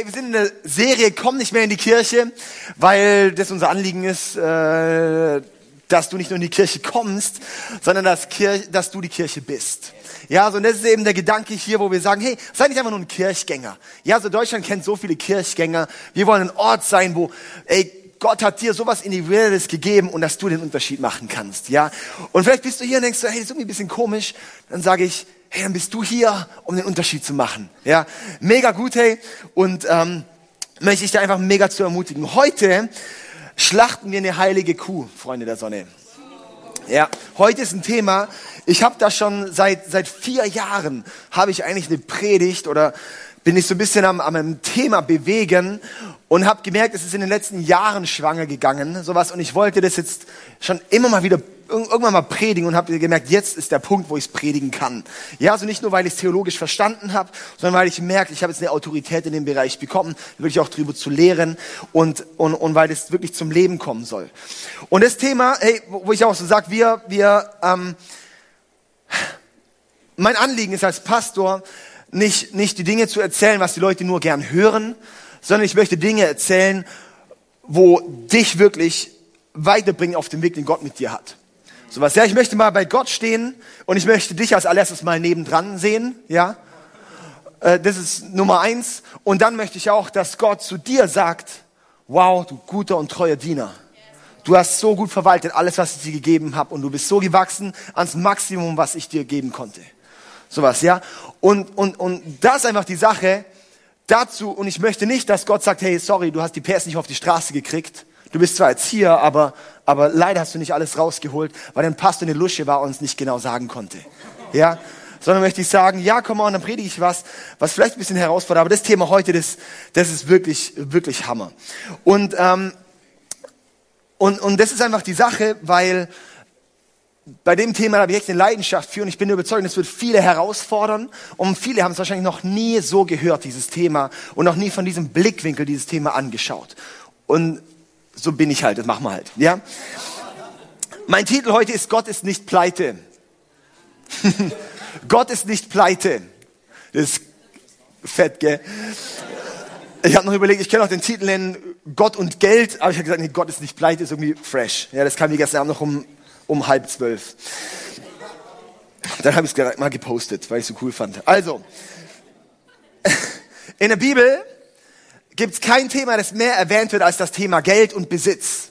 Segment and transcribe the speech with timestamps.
[0.00, 2.32] Hey, wir sind in der Serie Komm nicht mehr in die Kirche,
[2.76, 5.42] weil das unser Anliegen ist, äh,
[5.88, 7.40] dass du nicht nur in die Kirche kommst,
[7.82, 9.92] sondern dass, Kirche, dass du die Kirche bist.
[10.30, 12.78] Ja, so und das ist eben der Gedanke hier, wo wir sagen, hey, sei nicht
[12.78, 13.76] einfach nur ein Kirchgänger.
[14.02, 15.86] Ja, so Deutschland kennt so viele Kirchgänger.
[16.14, 17.30] Wir wollen ein Ort sein, wo,
[17.66, 21.68] ey, Gott hat dir sowas Individuelles gegeben und dass du den Unterschied machen kannst.
[21.68, 21.90] Ja,
[22.32, 24.32] und vielleicht bist du hier und denkst, hey, das ist irgendwie ein bisschen komisch.
[24.70, 27.68] Dann sage ich, hey, dann bist du hier, um den Unterschied zu machen.
[27.84, 28.06] Ja,
[28.40, 29.18] mega gut, hey.
[29.54, 30.24] Und ähm,
[30.80, 32.34] möchte ich dir einfach mega zu ermutigen.
[32.34, 32.88] Heute
[33.56, 35.86] schlachten wir eine heilige Kuh, Freunde der Sonne.
[36.88, 38.28] Ja, heute ist ein Thema.
[38.64, 42.94] Ich habe da schon seit seit vier Jahren habe ich eigentlich eine Predigt oder
[43.42, 45.80] bin ich so ein bisschen am, am Thema bewegen
[46.30, 49.32] und habe gemerkt, es ist in den letzten Jahren schwanger gegangen, sowas.
[49.32, 50.26] Und ich wollte das jetzt
[50.60, 54.16] schon immer mal wieder irgendwann mal predigen und habe gemerkt, jetzt ist der Punkt, wo
[54.16, 55.02] ich es predigen kann.
[55.40, 58.44] Ja, also nicht nur, weil ich es theologisch verstanden habe, sondern weil ich merke, ich
[58.44, 61.56] habe jetzt eine Autorität in dem Bereich bekommen, wirklich auch darüber zu lehren
[61.92, 64.30] und, und, und weil das wirklich zum Leben kommen soll.
[64.88, 67.96] Und das Thema, hey, wo ich auch so sage, wir, wir, ähm,
[70.16, 71.64] mein Anliegen ist als Pastor,
[72.12, 74.94] nicht, nicht die Dinge zu erzählen, was die Leute nur gern hören,
[75.40, 76.84] sondern ich möchte Dinge erzählen,
[77.62, 79.10] wo dich wirklich
[79.54, 81.36] weiterbringen auf dem Weg, den Gott mit dir hat.
[81.88, 82.14] So was.
[82.14, 85.78] Ja, ich möchte mal bei Gott stehen und ich möchte dich als allererstes mal nebendran
[85.78, 86.56] sehen, ja.
[87.60, 89.02] Äh, das ist Nummer eins.
[89.24, 91.50] Und dann möchte ich auch, dass Gott zu dir sagt,
[92.08, 93.72] wow, du guter und treuer Diener.
[94.44, 97.18] Du hast so gut verwaltet alles, was ich dir gegeben habe und du bist so
[97.18, 99.80] gewachsen ans Maximum, was ich dir geben konnte.
[100.48, 101.00] Sowas, ja.
[101.40, 103.44] Und, und, und das ist einfach die Sache
[104.10, 104.50] dazu.
[104.50, 107.06] Und ich möchte nicht, dass Gott sagt, hey, sorry, du hast die PS nicht auf
[107.06, 108.06] die Straße gekriegt.
[108.32, 112.28] Du bist zwar Erzieher, aber, aber leider hast du nicht alles rausgeholt, weil dein Pastor
[112.28, 113.98] eine Lusche war und es nicht genau sagen konnte.
[114.52, 114.78] Ja?
[115.20, 117.24] Sondern möchte ich sagen, ja, komm mal, dann predige ich was,
[117.58, 119.58] was vielleicht ein bisschen herausfordert, aber das Thema heute, das,
[119.92, 121.52] das ist wirklich, wirklich Hammer.
[122.04, 122.72] Und, ähm,
[124.16, 126.08] und, und das ist einfach die Sache, weil
[127.44, 129.86] bei dem Thema habe ich echt eine Leidenschaft für und ich bin überzeugt, es wird
[129.86, 134.56] viele herausfordern und viele haben es wahrscheinlich noch nie so gehört, dieses Thema und noch
[134.56, 136.76] nie von diesem Blickwinkel dieses Thema angeschaut.
[137.26, 137.62] Und
[138.14, 139.30] so bin ich halt, das machen wir halt.
[139.36, 139.60] Ja?
[141.06, 142.96] Mein Titel heute ist Gott ist nicht pleite.
[145.08, 146.22] Gott ist nicht pleite.
[146.92, 147.22] Das ist
[148.04, 148.60] fett, gell?
[150.02, 151.56] Ich habe noch überlegt, ich kann auch den Titel nennen
[151.94, 154.88] Gott und Geld, aber ich habe gesagt, nee, Gott ist nicht pleite, ist irgendwie fresh.
[154.92, 156.06] Ja, das kam mir gestern Abend noch um,
[156.50, 157.36] um halb zwölf.
[159.22, 161.26] Dann habe ich es mal gepostet, weil ich es so cool fand.
[161.26, 161.62] Also,
[163.78, 164.44] in der Bibel
[165.36, 168.70] gibt es kein Thema, das mehr erwähnt wird als das Thema Geld und Besitz.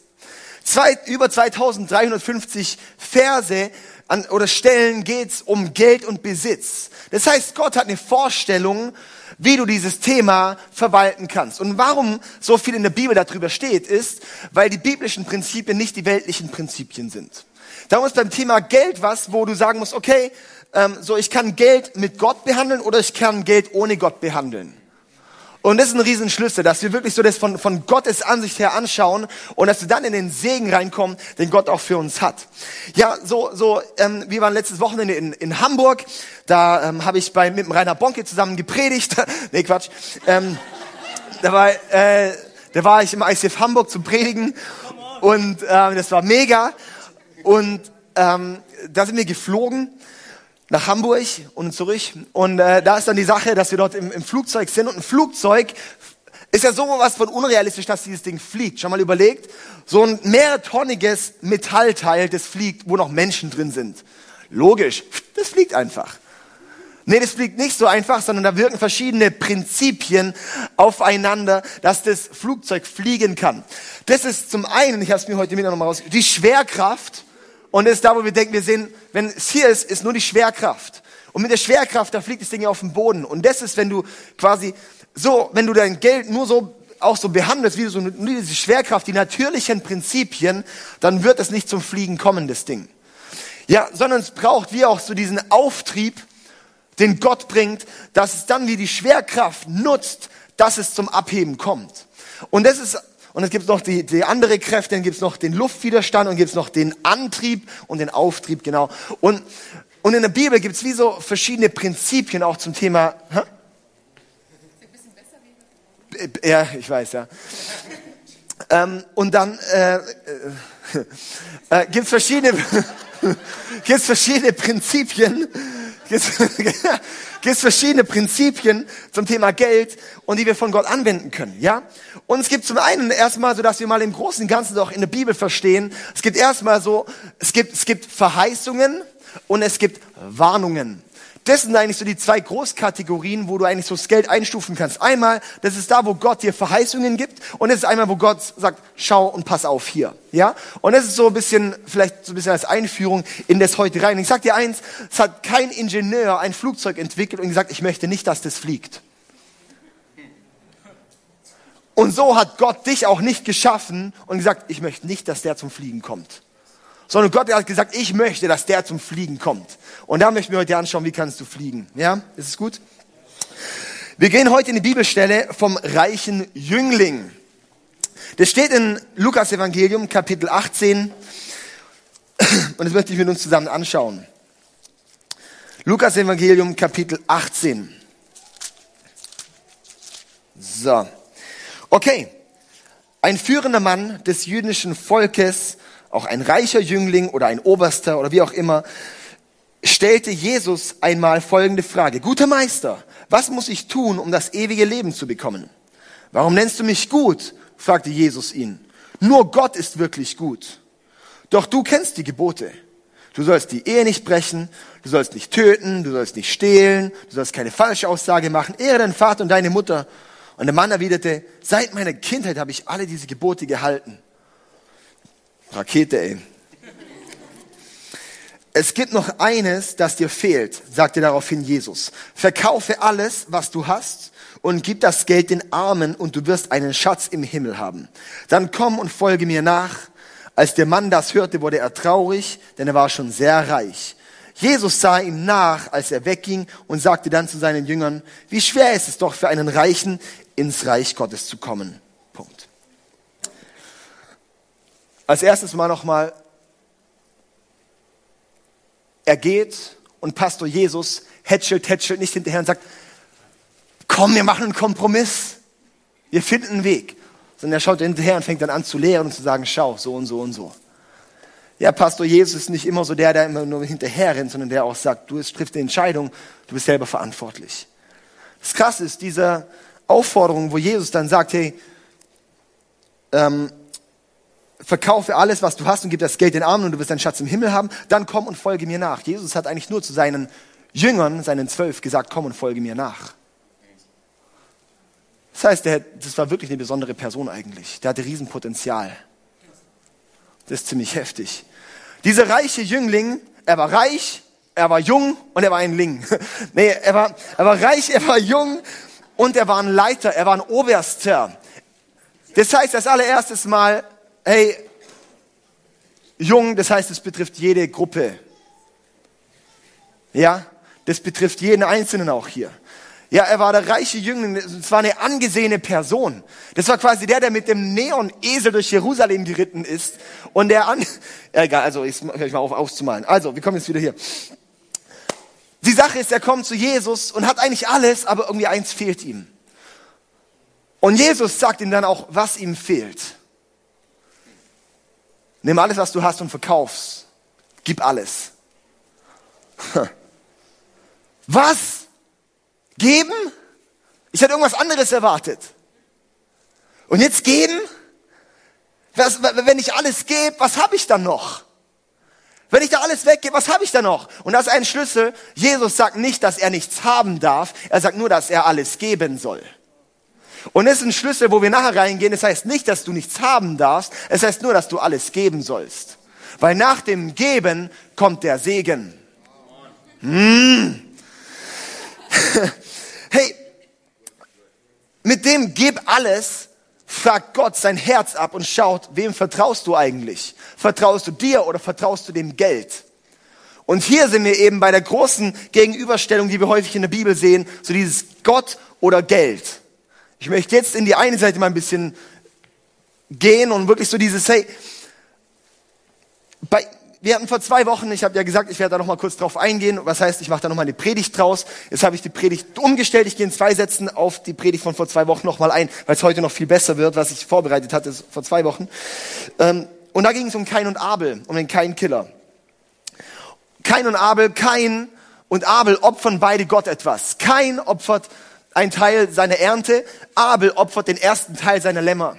[0.63, 3.71] Zwei, über 2350 Verse
[4.07, 6.89] an, oder Stellen geht's um Geld und Besitz.
[7.11, 8.93] Das heißt, Gott hat eine Vorstellung,
[9.37, 11.61] wie du dieses Thema verwalten kannst.
[11.61, 15.95] Und warum so viel in der Bibel darüber steht, ist, weil die biblischen Prinzipien nicht
[15.95, 17.45] die weltlichen Prinzipien sind.
[17.89, 20.31] Darum ist beim Thema Geld was, wo du sagen musst, okay,
[20.73, 24.77] ähm, so ich kann Geld mit Gott behandeln oder ich kann Geld ohne Gott behandeln.
[25.61, 28.75] Und das ist ein Riesenschlüssel, dass wir wirklich so das von, von Gottes Ansicht her
[28.75, 32.47] anschauen und dass wir dann in den Segen reinkommen, den Gott auch für uns hat.
[32.95, 36.05] Ja, so, so ähm, wir waren letztes Wochenende in, in Hamburg,
[36.45, 39.15] da ähm, habe ich bei, mit dem Rainer Bonke zusammen gepredigt.
[39.51, 39.89] nee, Quatsch.
[40.27, 40.57] Ähm,
[41.41, 42.33] da, war, äh,
[42.71, 44.53] da war ich im ICF Hamburg zum Predigen
[45.21, 46.71] und äh, das war mega.
[47.43, 47.81] Und
[48.15, 49.93] ähm, da sind wir geflogen
[50.69, 52.01] nach Hamburg und zurück.
[52.33, 54.87] Und äh, da ist dann die Sache, dass wir dort im, im Flugzeug sind.
[54.87, 55.73] Und ein Flugzeug
[56.51, 58.79] ist ja so was von unrealistisch, dass dieses Ding fliegt.
[58.79, 59.49] Schon mal überlegt?
[59.85, 64.03] So ein mehrtonniges Metallteil, das fliegt, wo noch Menschen drin sind.
[64.49, 65.03] Logisch,
[65.35, 66.17] das fliegt einfach.
[67.05, 70.35] Nee, das fliegt nicht so einfach, sondern da wirken verschiedene Prinzipien
[70.75, 73.63] aufeinander, dass das Flugzeug fliegen kann.
[74.05, 77.23] Das ist zum einen, ich habe es mir heute Mittag nochmal raus, die Schwerkraft
[77.71, 80.13] und das ist da, wo wir denken, wir sehen, wenn es hier ist, ist nur
[80.13, 81.03] die Schwerkraft.
[81.33, 83.23] Und mit der Schwerkraft, da fliegt das Ding ja auf den Boden.
[83.23, 84.03] Und das ist, wenn du
[84.37, 84.73] quasi
[85.13, 89.07] so, wenn du dein Geld nur so auch so behandelst, wie so nur diese Schwerkraft,
[89.07, 90.63] die natürlichen Prinzipien,
[90.99, 92.89] dann wird es nicht zum Fliegen kommen, das Ding.
[93.67, 96.21] Ja, sondern es braucht wie auch so diesen Auftrieb,
[96.97, 102.07] den Gott bringt, dass es dann wie die Schwerkraft nutzt, dass es zum Abheben kommt.
[102.49, 102.97] Und das ist
[103.33, 106.35] und es gibt noch die, die andere Kräfte, dann gibt es noch den Luftwiderstand und
[106.35, 108.89] gibt es noch den Antrieb und den Auftrieb, genau.
[109.21, 109.43] Und,
[110.01, 113.15] und in der Bibel gibt es wie so verschiedene Prinzipien auch zum Thema.
[113.29, 113.41] Hä?
[116.43, 117.27] Ja, ich weiß, ja.
[118.69, 120.01] ähm, und dann äh, äh,
[121.69, 122.57] äh, gibt es verschiedene,
[123.85, 125.47] gibt's verschiedene Prinzipien,
[126.09, 131.83] gibt es verschiedene Prinzipien zum Thema Geld und die wir von Gott anwenden können, ja?
[132.27, 134.91] Und es gibt zum einen erstmal so, dass wir mal im Großen und Ganzen doch
[134.91, 135.93] in der Bibel verstehen.
[136.13, 137.05] Es gibt erstmal so,
[137.39, 139.01] es gibt, es gibt Verheißungen
[139.47, 141.01] und es gibt Warnungen.
[141.49, 145.01] Das sind eigentlich so die zwei Großkategorien, wo du eigentlich so das Geld einstufen kannst.
[145.01, 148.53] Einmal, das ist da, wo Gott dir Verheißungen gibt und das ist einmal, wo Gott
[148.55, 150.13] sagt, schau und pass auf hier.
[150.31, 150.53] Ja?
[150.81, 153.99] Und das ist so ein bisschen, vielleicht so ein bisschen als Einführung in das heute
[154.03, 154.19] rein.
[154.19, 158.07] Ich sag dir eins, es hat kein Ingenieur ein Flugzeug entwickelt und gesagt, ich möchte
[158.07, 159.01] nicht, dass das fliegt.
[161.95, 165.57] Und so hat Gott dich auch nicht geschaffen und gesagt, ich möchte nicht, dass der
[165.57, 166.43] zum Fliegen kommt
[167.09, 169.77] sondern Gott hat gesagt, ich möchte, dass der zum Fliegen kommt.
[170.05, 171.87] Und da möchten wir heute anschauen, wie kannst du fliegen.
[171.95, 172.79] Ja, ist es gut?
[174.17, 177.31] Wir gehen heute in die Bibelstelle vom reichen Jüngling.
[178.37, 181.11] Das steht in Lukas Evangelium, Kapitel 18.
[182.77, 184.25] Und das möchte ich mit uns zusammen anschauen.
[185.85, 187.91] Lukas Evangelium, Kapitel 18.
[190.59, 191.09] So.
[191.89, 192.27] Okay.
[193.21, 195.77] Ein führender Mann des jüdischen Volkes
[196.09, 198.83] auch ein reicher Jüngling oder ein Oberster oder wie auch immer,
[199.83, 202.19] stellte Jesus einmal folgende Frage.
[202.19, 205.69] Guter Meister, was muss ich tun, um das ewige Leben zu bekommen?
[206.31, 207.53] Warum nennst du mich gut?
[207.77, 208.79] fragte Jesus ihn.
[209.19, 210.79] Nur Gott ist wirklich gut.
[211.49, 212.71] Doch du kennst die Gebote.
[213.33, 214.69] Du sollst die Ehe nicht brechen,
[215.03, 218.97] du sollst nicht töten, du sollst nicht stehlen, du sollst keine falsche Aussage machen, ehre
[218.97, 220.07] deinen Vater und deine Mutter.
[220.57, 224.19] Und der Mann erwiderte, seit meiner Kindheit habe ich alle diese Gebote gehalten.
[225.71, 226.37] Rakete, ey.
[228.73, 232.11] Es gibt noch eines, das dir fehlt, sagte daraufhin Jesus.
[232.35, 234.31] Verkaufe alles, was du hast
[234.61, 238.07] und gib das Geld den Armen und du wirst einen Schatz im Himmel haben.
[238.47, 239.97] Dann komm und folge mir nach.
[240.55, 244.15] Als der Mann das hörte, wurde er traurig, denn er war schon sehr reich.
[244.55, 248.93] Jesus sah ihm nach, als er wegging und sagte dann zu seinen Jüngern, wie schwer
[248.93, 250.19] ist es doch für einen Reichen,
[250.55, 252.01] ins Reich Gottes zu kommen.
[255.29, 256.33] Als erstes mal nochmal,
[259.25, 262.81] er geht und Pastor Jesus hätschelt, hätschelt nicht hinterher und sagt,
[264.07, 265.57] komm, wir machen einen Kompromiss.
[266.31, 267.15] Wir finden einen Weg.
[267.57, 270.15] Sondern er schaut hinterher und fängt dann an zu lehren und zu sagen, schau, so
[270.15, 270.73] und so und so.
[271.77, 274.83] Ja, Pastor Jesus ist nicht immer so der, der immer nur hinterher rennt, sondern der
[274.83, 276.31] auch sagt, du triffst die Entscheidung,
[276.65, 277.87] du bist selber verantwortlich.
[278.59, 279.67] Das Krasse ist diese
[280.07, 281.79] Aufforderung, wo Jesus dann sagt, hey,
[283.31, 283.71] ähm,
[284.79, 287.19] verkaufe alles, was du hast und gib das Geld den Armen und du wirst deinen
[287.19, 289.21] Schatz im Himmel haben, dann komm und folge mir nach.
[289.21, 290.49] Jesus hat eigentlich nur zu seinen
[290.93, 293.33] Jüngern, seinen zwölf, gesagt, komm und folge mir nach.
[295.53, 297.99] Das heißt, der, das war wirklich eine besondere Person eigentlich.
[297.99, 299.15] Der hatte Riesenpotenzial.
[300.67, 301.65] Das ist ziemlich heftig.
[302.23, 304.43] Dieser reiche Jüngling, er war reich,
[304.75, 306.25] er war jung und er war ein Ling.
[306.73, 308.79] nee, er war, er war reich, er war jung
[309.35, 311.57] und er war ein Leiter, er war ein Oberster.
[312.55, 314.03] Das heißt, das allererstes Mal,
[314.49, 314.75] hey,
[316.39, 318.39] jung, das heißt, es betrifft jede Gruppe.
[320.33, 320.65] Ja,
[321.05, 322.71] das betrifft jeden Einzelnen auch hier.
[323.29, 326.43] Ja, er war der reiche Jüngling, es war eine angesehene Person.
[326.73, 330.15] Das war quasi der, der mit dem Neon-Esel durch Jerusalem geritten ist.
[330.53, 331.05] Und der an,
[331.51, 333.25] egal, also ich höre ich mal auf auszumalen.
[333.25, 334.15] Also, wir kommen jetzt wieder hier.
[335.81, 339.23] Die Sache ist, er kommt zu Jesus und hat eigentlich alles, aber irgendwie eins fehlt
[339.23, 339.45] ihm.
[341.01, 343.38] Und Jesus sagt ihm dann auch, was ihm fehlt.
[345.61, 347.25] Nimm alles, was du hast und verkauf's.
[347.83, 348.51] Gib alles.
[351.47, 352.07] Was?
[352.97, 353.33] Geben?
[354.31, 355.59] Ich hätte irgendwas anderes erwartet.
[357.07, 357.79] Und jetzt geben?
[359.15, 361.63] Was, wenn ich alles gebe, was habe ich dann noch?
[362.69, 364.29] Wenn ich da alles weggebe, was habe ich dann noch?
[364.43, 365.33] Und das ist ein Schlüssel.
[365.55, 367.73] Jesus sagt nicht, dass er nichts haben darf.
[367.89, 369.63] Er sagt nur, dass er alles geben soll.
[370.73, 372.31] Und das ist ein Schlüssel, wo wir nachher reingehen.
[372.31, 374.13] Das heißt nicht, dass du nichts haben darfst.
[374.29, 376.17] Es heißt nur, dass du alles geben sollst.
[376.59, 379.13] Weil nach dem Geben kommt der Segen.
[380.21, 381.01] Hm.
[383.31, 383.55] hey,
[385.23, 386.69] mit dem Gib alles
[387.05, 390.55] fragt Gott sein Herz ab und schaut, wem vertraust du eigentlich?
[390.77, 393.03] Vertraust du dir oder vertraust du dem Geld?
[393.85, 397.35] Und hier sind wir eben bei der großen Gegenüberstellung, die wir häufig in der Bibel
[397.35, 399.81] sehen, so dieses Gott oder Geld.
[400.41, 402.15] Ich möchte jetzt in die eine Seite mal ein bisschen
[403.29, 404.65] gehen und wirklich so dieses, hey,
[406.69, 406.87] bei,
[407.19, 409.35] wir hatten vor zwei Wochen, ich habe ja gesagt, ich werde da noch mal kurz
[409.35, 409.99] drauf eingehen.
[410.03, 411.65] Was heißt, ich mache da noch mal eine Predigt draus.
[411.89, 413.27] Jetzt habe ich die Predigt umgestellt.
[413.27, 415.89] Ich gehe in zwei Sätzen auf die Predigt von vor zwei Wochen noch mal ein,
[416.05, 418.87] weil es heute noch viel besser wird, was ich vorbereitet hatte vor zwei Wochen.
[419.59, 422.29] Ähm, und da ging es um Kain und Abel, um den Kain-Killer.
[423.83, 425.09] Kain und Abel, Kain
[425.49, 427.37] und Abel opfern beide Gott etwas.
[427.39, 428.29] Kein opfert
[428.79, 430.05] einen Teil seiner Ernte,
[430.35, 432.37] Abel opfert den ersten Teil seiner Lämmer.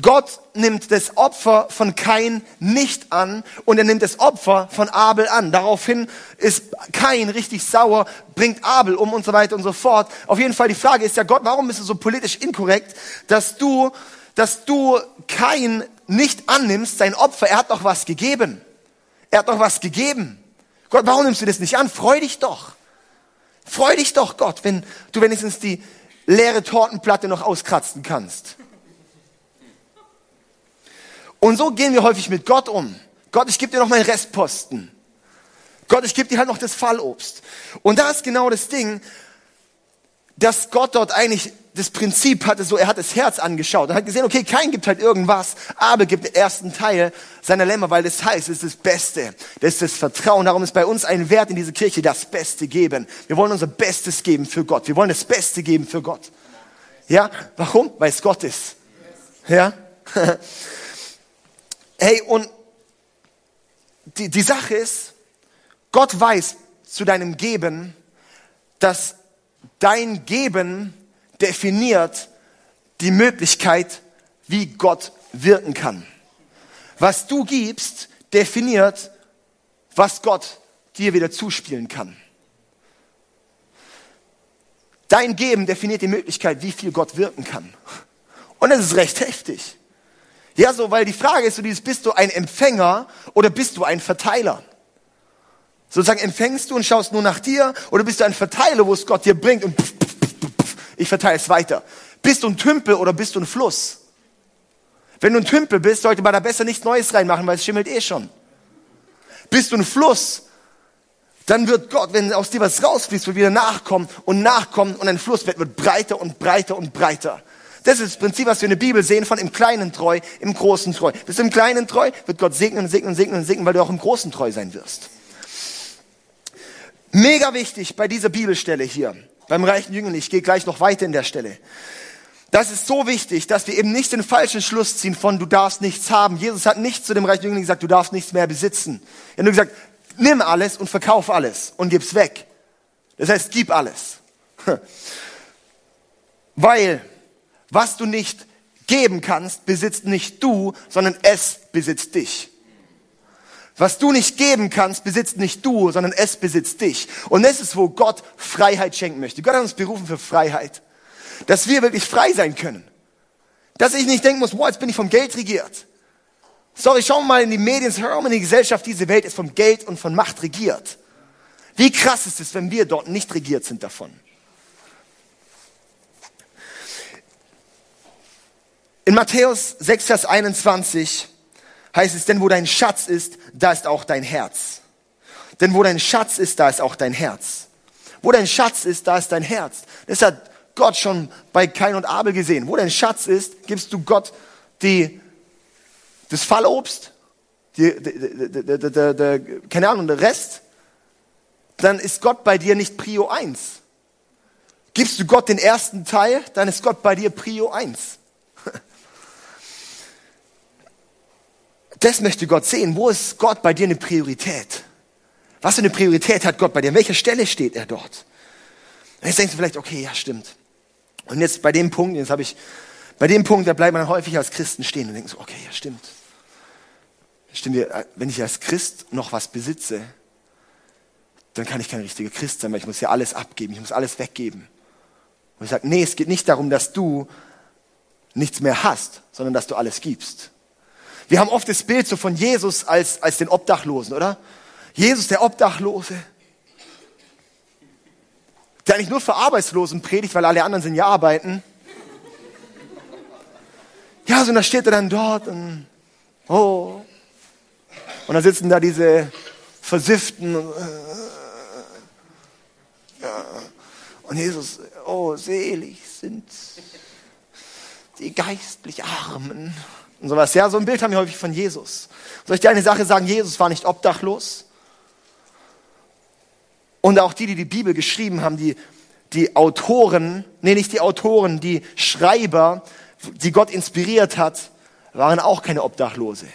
[0.00, 5.28] Gott nimmt das Opfer von Kain nicht an und er nimmt das Opfer von Abel
[5.28, 5.52] an.
[5.52, 10.10] Daraufhin ist Kain richtig sauer, bringt Abel um und so weiter und so fort.
[10.28, 13.58] Auf jeden Fall die Frage ist ja Gott, warum bist du so politisch inkorrekt, dass
[13.58, 13.90] du,
[14.34, 18.62] dass du Kain nicht annimmst, sein Opfer, er hat doch was gegeben.
[19.30, 20.42] Er hat doch was gegeben.
[20.90, 21.90] Gott, warum nimmst du das nicht an?
[21.90, 22.72] Freu dich doch.
[23.64, 25.82] Freu dich doch, Gott, wenn du wenigstens die
[26.26, 28.56] leere Tortenplatte noch auskratzen kannst.
[31.40, 32.94] Und so gehen wir häufig mit Gott um.
[33.32, 34.92] Gott, ich gebe dir noch meinen Restposten.
[35.88, 37.42] Gott, ich gebe dir halt noch das Fallobst.
[37.82, 39.00] Und da ist genau das Ding,
[40.42, 44.04] dass Gott dort eigentlich das Prinzip hatte, so er hat das Herz angeschaut und hat
[44.04, 48.22] gesehen, okay, kein gibt halt irgendwas, aber gibt den ersten Teil seiner Lämmer, weil das
[48.22, 50.44] heißt, es ist das Beste, das ist das Vertrauen.
[50.44, 53.06] Darum ist bei uns ein Wert in dieser Kirche, das Beste geben.
[53.26, 54.86] Wir wollen unser Bestes geben für Gott.
[54.86, 56.30] Wir wollen das Beste geben für Gott.
[57.08, 57.92] Ja, warum?
[57.98, 58.76] Weil es Gott ist.
[59.48, 59.72] Ja.
[61.98, 62.48] Hey, und
[64.16, 65.12] die, die Sache ist,
[65.92, 67.94] Gott weiß zu deinem Geben,
[68.80, 69.14] dass
[69.78, 70.94] dein Geben
[71.40, 72.28] definiert
[73.00, 74.00] die Möglichkeit,
[74.46, 76.06] wie Gott wirken kann.
[76.98, 79.10] Was du gibst, definiert,
[79.94, 80.60] was Gott
[80.96, 82.16] dir wieder zuspielen kann.
[85.08, 87.74] Dein Geben definiert die Möglichkeit, wie viel Gott wirken kann.
[88.58, 89.76] Und das ist recht heftig.
[90.56, 93.84] Ja, so, weil die Frage ist so dieses, bist du ein Empfänger oder bist du
[93.84, 94.62] ein Verteiler?
[95.92, 99.04] Sozusagen empfängst du und schaust nur nach dir oder bist du ein Verteiler, wo es
[99.04, 100.30] Gott dir bringt und pff, pff,
[100.62, 101.82] pff, ich verteile es weiter.
[102.22, 103.98] Bist du ein Tümpel oder bist du ein Fluss?
[105.20, 107.88] Wenn du ein Tümpel bist, sollte man da besser nichts Neues reinmachen, weil es schimmelt
[107.88, 108.30] eh schon.
[109.50, 110.44] Bist du ein Fluss,
[111.44, 115.18] dann wird Gott, wenn aus dir was rausfließt, wird wieder nachkommen und nachkommen und ein
[115.18, 117.42] Fluss wird, wird breiter und breiter und breiter.
[117.84, 120.54] Das ist das Prinzip, was wir in der Bibel sehen, von im Kleinen treu, im
[120.54, 121.12] Großen treu.
[121.26, 123.74] Bist du im Kleinen treu, wird Gott segnen und segnen und segnen und segnen, weil
[123.74, 125.10] du auch im Großen treu sein wirst.
[127.12, 129.14] Mega wichtig bei dieser Bibelstelle hier,
[129.46, 131.58] beim reichen Jüngling, ich gehe gleich noch weiter in der Stelle.
[132.50, 135.80] Das ist so wichtig, dass wir eben nicht den falschen Schluss ziehen von du darfst
[135.80, 136.36] nichts haben.
[136.36, 139.02] Jesus hat nicht zu dem reichen Jüngling gesagt, du darfst nichts mehr besitzen.
[139.36, 139.72] Er hat nur gesagt,
[140.18, 142.46] nimm alles und verkauf alles und gib's weg.
[143.16, 144.18] Das heißt, gib alles.
[146.56, 147.04] Weil
[147.70, 148.46] was du nicht
[148.86, 152.51] geben kannst, besitzt nicht du, sondern es besitzt dich.
[153.76, 157.08] Was du nicht geben kannst, besitzt nicht du, sondern es besitzt dich.
[157.30, 159.40] Und das ist, wo Gott Freiheit schenken möchte.
[159.40, 160.82] Gott hat uns berufen für Freiheit.
[161.46, 162.84] Dass wir wirklich frei sein können.
[163.78, 165.86] Dass ich nicht denken muss, boah, jetzt bin ich vom Geld regiert.
[166.74, 169.54] Sorry, schau mal in die Medien, hör mal in die Gesellschaft, diese Welt ist vom
[169.54, 170.98] Geld und von Macht regiert.
[171.76, 174.12] Wie krass ist es, wenn wir dort nicht regiert sind davon?
[179.04, 181.28] In Matthäus 6, Vers 21
[181.94, 184.80] heißt es, denn wo dein Schatz ist, da ist auch dein Herz.
[185.60, 187.68] Denn wo dein Schatz ist, da ist auch dein Herz.
[188.22, 189.82] Wo dein Schatz ist, da ist dein Herz.
[190.06, 192.66] Das hat Gott schon bei Kain und Abel gesehen.
[192.66, 194.32] Wo dein Schatz ist, gibst du Gott
[194.80, 195.20] die,
[196.30, 197.12] das Fallobst,
[197.76, 198.12] die, die,
[198.62, 200.62] die, keine Ahnung, der Rest.
[201.76, 203.58] Dann ist Gott bei dir nicht Prio 1.
[204.94, 208.18] Gibst du Gott den ersten Teil, dann ist Gott bei dir Prio 1.
[212.02, 212.96] Das möchte Gott sehen.
[212.96, 214.82] Wo ist Gott bei dir eine Priorität?
[215.60, 216.88] Was für eine Priorität hat Gott bei dir?
[216.88, 218.24] An welcher Stelle steht er dort?
[219.20, 220.56] Und jetzt denkst du vielleicht, okay, ja, stimmt.
[221.26, 222.56] Und jetzt bei dem Punkt, jetzt habe ich,
[223.20, 225.70] bei dem Punkt, da bleibt man häufig als Christen stehen und denkt so, okay, ja,
[225.70, 226.04] stimmt.
[227.52, 230.00] Stimmt, wenn ich als Christ noch was besitze,
[231.54, 233.92] dann kann ich kein richtiger Christ sein, weil ich muss ja alles abgeben, ich muss
[233.92, 234.66] alles weggeben.
[235.60, 237.28] Und ich sage, nee, es geht nicht darum, dass du
[238.34, 240.50] nichts mehr hast, sondern dass du alles gibst.
[241.32, 244.36] Wir haben oft das Bild so von Jesus als, als den Obdachlosen, oder?
[244.92, 246.22] Jesus, der Obdachlose,
[248.86, 251.62] der eigentlich nur für Arbeitslosen predigt, weil alle anderen sind ja arbeiten.
[254.26, 255.86] Ja, so und da steht er dann dort und,
[256.48, 257.00] oh,
[258.26, 259.32] und da sitzen da diese
[259.80, 260.54] Versifften.
[260.54, 260.74] Und,
[263.22, 263.44] ja,
[264.24, 266.44] und Jesus, oh, selig sind
[268.18, 269.74] die geistlich Armen
[270.22, 270.54] und sowas.
[270.54, 272.08] Ja, so ein Bild haben wir häufig von Jesus.
[272.46, 273.26] Soll ich dir eine Sache sagen?
[273.26, 274.64] Jesus war nicht obdachlos.
[277.00, 278.76] Und auch die, die die Bibel geschrieben haben, die,
[279.32, 282.84] die Autoren, nee, nicht die Autoren, die Schreiber,
[283.34, 284.70] die Gott inspiriert hat,
[285.12, 286.46] waren auch keine Obdachlose.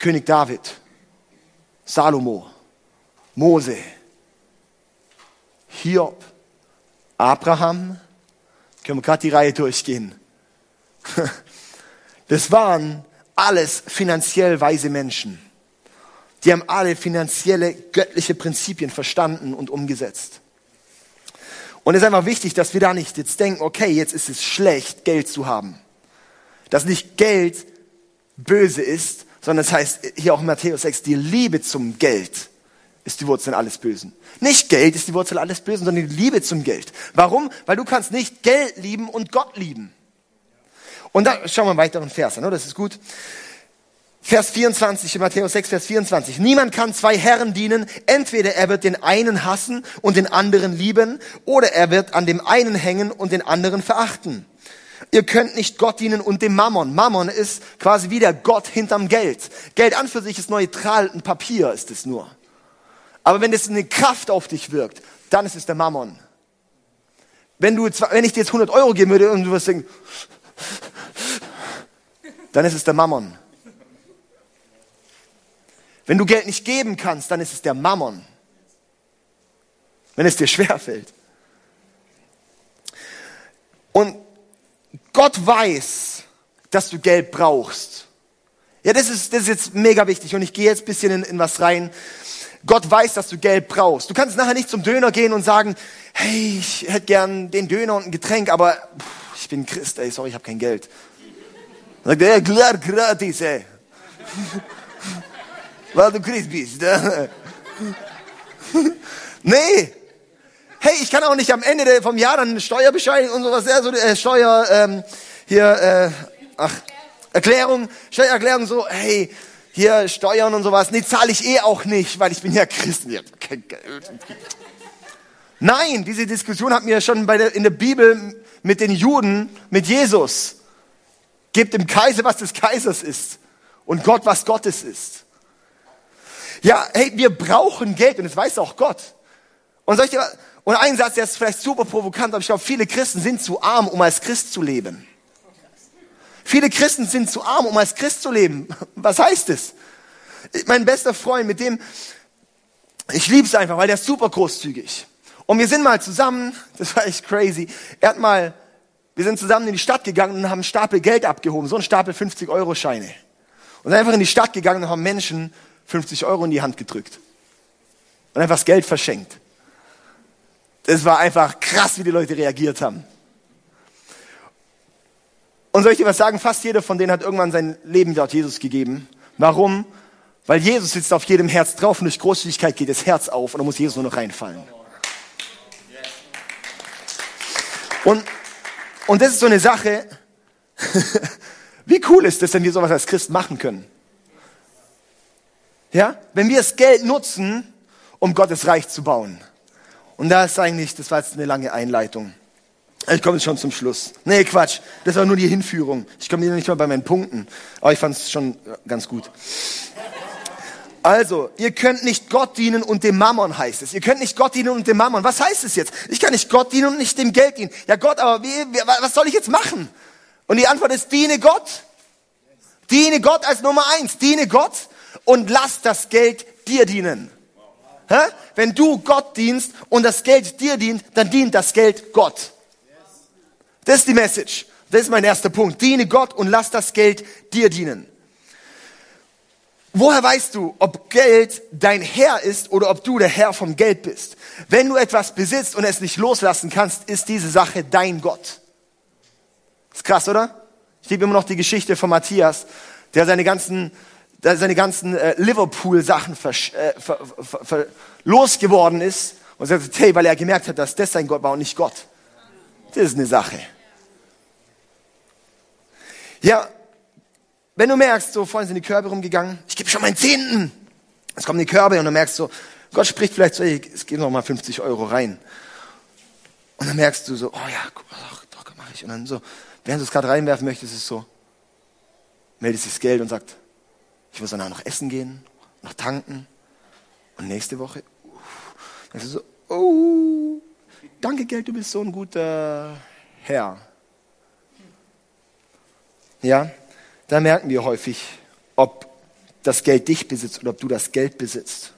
[0.00, 0.80] König David,
[1.84, 2.50] Salomo,
[3.36, 3.76] Mose,
[5.68, 6.24] Hiob,
[7.16, 8.00] Abraham,
[8.88, 10.14] können wir gerade die Reihe durchgehen.
[12.28, 15.38] Das waren alles finanziell weise Menschen.
[16.44, 20.42] Die haben alle finanzielle, göttliche Prinzipien verstanden und umgesetzt.
[21.84, 24.42] Und es ist einfach wichtig, dass wir da nicht jetzt denken, okay, jetzt ist es
[24.42, 25.78] schlecht, Geld zu haben.
[26.68, 27.66] Dass nicht Geld
[28.36, 32.50] böse ist, sondern es das heißt hier auch in Matthäus 6, die Liebe zum Geld
[33.04, 34.12] ist die Wurzel alles Bösen.
[34.40, 36.92] Nicht Geld ist die Wurzel alles Bösen, sondern die Liebe zum Geld.
[37.14, 37.50] Warum?
[37.66, 39.92] Weil du kannst nicht Geld lieben und Gott lieben.
[41.12, 42.98] Und da schauen wir einen weiteren Vers an, das ist gut.
[44.20, 46.38] Vers 24, Matthäus 6, Vers 24.
[46.38, 47.86] Niemand kann zwei Herren dienen.
[48.04, 52.46] Entweder er wird den einen hassen und den anderen lieben, oder er wird an dem
[52.46, 54.44] einen hängen und den anderen verachten.
[55.12, 56.94] Ihr könnt nicht Gott dienen und dem Mammon.
[56.94, 59.48] Mammon ist quasi wie der Gott hinterm Geld.
[59.74, 62.28] Geld an für sich ist neutral, ein Papier ist es nur.
[63.28, 66.18] Aber wenn es eine Kraft auf dich wirkt, dann ist es der Mammon.
[67.58, 69.86] Wenn, du, wenn ich dir jetzt 100 Euro geben würde und du wirst denken,
[72.52, 73.36] dann ist es der Mammon.
[76.06, 78.24] Wenn du Geld nicht geben kannst, dann ist es der Mammon.
[80.16, 81.12] Wenn es dir schwerfällt.
[83.92, 84.16] Und
[85.12, 86.22] Gott weiß,
[86.70, 88.06] dass du Geld brauchst.
[88.84, 91.22] Ja, das ist, das ist jetzt mega wichtig und ich gehe jetzt ein bisschen in,
[91.24, 91.90] in was rein.
[92.66, 94.10] Gott weiß, dass du Geld brauchst.
[94.10, 95.74] Du kannst nachher nicht zum Döner gehen und sagen,
[96.12, 100.10] hey, ich hätte gern den Döner und ein Getränk, aber pff, ich bin Christ, ey,
[100.10, 100.88] sorry, ich habe kein Geld.
[102.04, 103.64] Sagt er, ja, klar, gratis, ey.
[105.94, 106.80] Weil du Christ bist.
[106.80, 107.28] Ne?
[109.42, 109.94] nee.
[110.80, 113.90] Hey, ich kann auch nicht am Ende vom Jahr dann Steuerbescheinigung und sowas, ja, so
[113.90, 115.02] äh, Steuer, ähm,
[115.46, 116.10] hier, äh,
[116.56, 116.72] ach,
[117.32, 119.30] Erklärung, Steuererklärung so, hey,
[119.78, 123.04] hier Steuern und sowas, nee, zahle ich eh auch nicht, weil ich bin ja Christ.
[123.06, 124.10] Ich hab kein Geld.
[125.60, 129.86] Nein, diese Diskussion hatten wir schon bei der, in der Bibel mit den Juden, mit
[129.86, 130.56] Jesus.
[131.52, 133.38] Gebt dem Kaiser, was des Kaisers ist
[133.86, 135.24] und Gott, was Gottes ist.
[136.62, 139.14] Ja, hey, wir brauchen Geld und das weiß auch Gott.
[139.84, 140.26] Und, dir,
[140.64, 143.62] und ein Satz, der ist vielleicht super provokant, aber ich glaube, viele Christen sind zu
[143.62, 145.07] arm, um als Christ zu leben.
[146.48, 148.68] Viele Christen sind zu arm, um als Christ zu leben.
[148.94, 149.74] Was heißt es?
[150.64, 151.78] Mein bester Freund, mit dem,
[153.12, 155.06] ich liebe es einfach, weil der ist super großzügig.
[155.44, 157.68] Und wir sind mal zusammen, das war echt crazy,
[158.00, 158.54] er hat mal,
[159.14, 161.82] wir sind zusammen in die Stadt gegangen und haben einen Stapel Geld abgehoben, so einen
[161.82, 163.12] Stapel 50-Euro-Scheine.
[163.82, 165.52] Und einfach in die Stadt gegangen und haben Menschen
[165.84, 167.20] 50 Euro in die Hand gedrückt.
[168.32, 169.36] Und einfach das Geld verschenkt.
[170.84, 173.04] Das war einfach krass, wie die Leute reagiert haben.
[175.72, 176.38] Und soll ich dir was sagen?
[176.38, 179.08] Fast jeder von denen hat irgendwann sein Leben dort Jesus gegeben.
[179.36, 179.84] Warum?
[180.46, 183.58] Weil Jesus sitzt auf jedem Herz drauf und durch Großzügigkeit geht das Herz auf und
[183.58, 184.62] da muss Jesus nur noch reinfallen.
[188.04, 188.24] Und,
[189.06, 190.06] und das ist so eine Sache,
[191.86, 193.84] wie cool ist das, wenn wir sowas als Christ machen können?
[195.92, 196.16] Ja?
[196.32, 197.72] Wenn wir das Geld nutzen,
[198.18, 199.38] um Gottes Reich zu bauen.
[200.16, 202.34] Und da ist eigentlich, das war jetzt eine lange Einleitung.
[203.06, 204.12] Ich komme jetzt schon zum Schluss.
[204.24, 204.80] Nee, Quatsch.
[205.04, 206.06] Das war nur die Hinführung.
[206.20, 207.46] Ich komme hier nicht mal bei meinen Punkten.
[207.80, 209.30] Aber ich fand es schon ganz gut.
[211.02, 213.94] Also, ihr könnt nicht Gott dienen und dem Mammon heißt es.
[213.94, 215.24] Ihr könnt nicht Gott dienen und dem Mammon.
[215.24, 215.92] Was heißt es jetzt?
[216.10, 217.70] Ich kann nicht Gott dienen und nicht dem Geld dienen.
[217.86, 218.66] Ja Gott, aber wie,
[219.00, 219.88] was soll ich jetzt machen?
[220.46, 221.84] Und die Antwort ist, diene Gott.
[222.90, 224.18] Diene Gott als Nummer eins.
[224.18, 224.72] Diene Gott
[225.24, 227.30] und lass das Geld dir dienen.
[228.08, 228.32] Hä?
[228.54, 232.52] Wenn du Gott dienst und das Geld dir dient, dann dient das Geld Gott.
[233.88, 234.66] Das ist die Message.
[234.90, 235.80] Das ist mein erster Punkt.
[235.80, 237.24] Diene Gott und lass das Geld
[237.54, 238.06] dir dienen.
[239.94, 244.02] Woher weißt du, ob Geld dein Herr ist oder ob du der Herr vom Geld
[244.02, 244.36] bist?
[244.68, 248.60] Wenn du etwas besitzt und es nicht loslassen kannst, ist diese Sache dein Gott.
[249.94, 250.66] Ist krass, oder?
[251.02, 252.66] Ich liebe immer noch die Geschichte von Matthias,
[253.14, 253.90] der seine ganzen,
[254.44, 257.84] der seine ganzen äh, Liverpool-Sachen äh,
[258.24, 261.60] losgeworden ist und sagt, hey, weil er gemerkt hat, dass das sein Gott war und
[261.60, 261.94] nicht Gott.
[262.92, 263.58] Das ist eine Sache.
[266.40, 266.68] Ja,
[267.76, 270.72] wenn du merkst, so vorhin sind die Körbe rumgegangen, ich gebe schon meinen Zehnten.
[271.34, 272.50] Jetzt kommen die Körbe und du merkst so,
[272.92, 275.38] Gott spricht vielleicht so, hey, es geht noch mal 50 Euro rein.
[276.76, 279.04] Und dann merkst du so, oh ja, doch, doch, mach ich.
[279.04, 279.40] Und dann so,
[279.84, 281.24] während du es gerade reinwerfen möchtest, ist es so,
[282.60, 283.56] meldet sich das Geld und sagt,
[284.32, 285.44] ich muss danach noch essen gehen,
[285.82, 286.46] noch tanken.
[287.36, 288.74] Und nächste Woche, uff,
[289.12, 290.60] dann ist es so, oh,
[291.20, 292.96] danke Geld, du bist so ein guter
[293.42, 293.87] Herr.
[296.42, 296.70] Ja,
[297.26, 298.24] da merken wir häufig,
[298.76, 299.08] ob
[299.62, 301.92] das Geld dich besitzt oder ob du das Geld besitzt.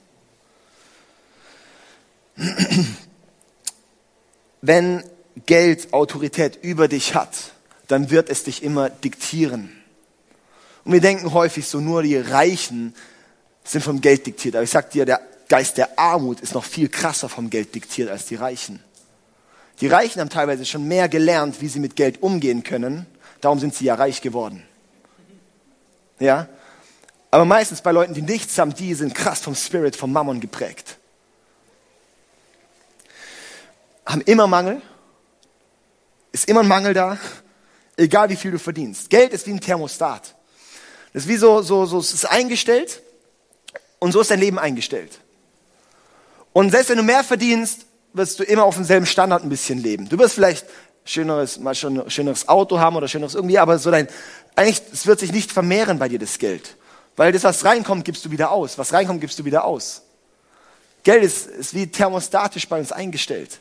[4.63, 5.05] Wenn
[5.47, 7.53] Geld Autorität über dich hat,
[7.89, 9.77] dann wird es dich immer diktieren.
[10.85, 12.95] Und wir denken häufig so, nur die Reichen
[13.65, 14.55] sind vom Geld diktiert.
[14.57, 18.09] Aber ich sag dir, der Geist der Armut ist noch viel krasser vom Geld diktiert
[18.09, 18.83] als die Reichen.
[19.81, 23.07] Die Reichen haben teilweise schon mehr gelernt, wie sie mit Geld umgehen können.
[23.41, 24.63] Darum sind sie ja reich geworden.
[26.19, 26.49] Ja?
[27.31, 30.99] Aber meistens bei Leuten, die nichts haben, die sind krass vom Spirit, vom Mammon geprägt.
[34.05, 34.83] Haben immer Mangel.
[36.33, 37.19] Ist immer ein Mangel da.
[37.97, 39.11] Egal wie viel du verdienst.
[39.11, 40.35] Geld ist wie ein Thermostat.
[41.13, 43.03] Das ist wie so, so, so, es ist eingestellt.
[43.99, 45.21] Und so ist dein Leben eingestellt.
[46.53, 50.09] Und selbst wenn du mehr verdienst, wirst du immer auf demselben Standard ein bisschen leben.
[50.09, 50.67] Du wirst vielleicht
[51.05, 54.09] schöneres, mal schon schöneres Auto haben oder schöneres irgendwie, aber so dein,
[54.57, 56.77] eigentlich, es wird sich nicht vermehren bei dir, das Geld.
[57.17, 58.79] Weil das, was reinkommt, gibst du wieder aus.
[58.79, 60.03] Was reinkommt, gibst du wieder aus.
[61.03, 63.61] Geld ist, ist wie thermostatisch bei uns eingestellt.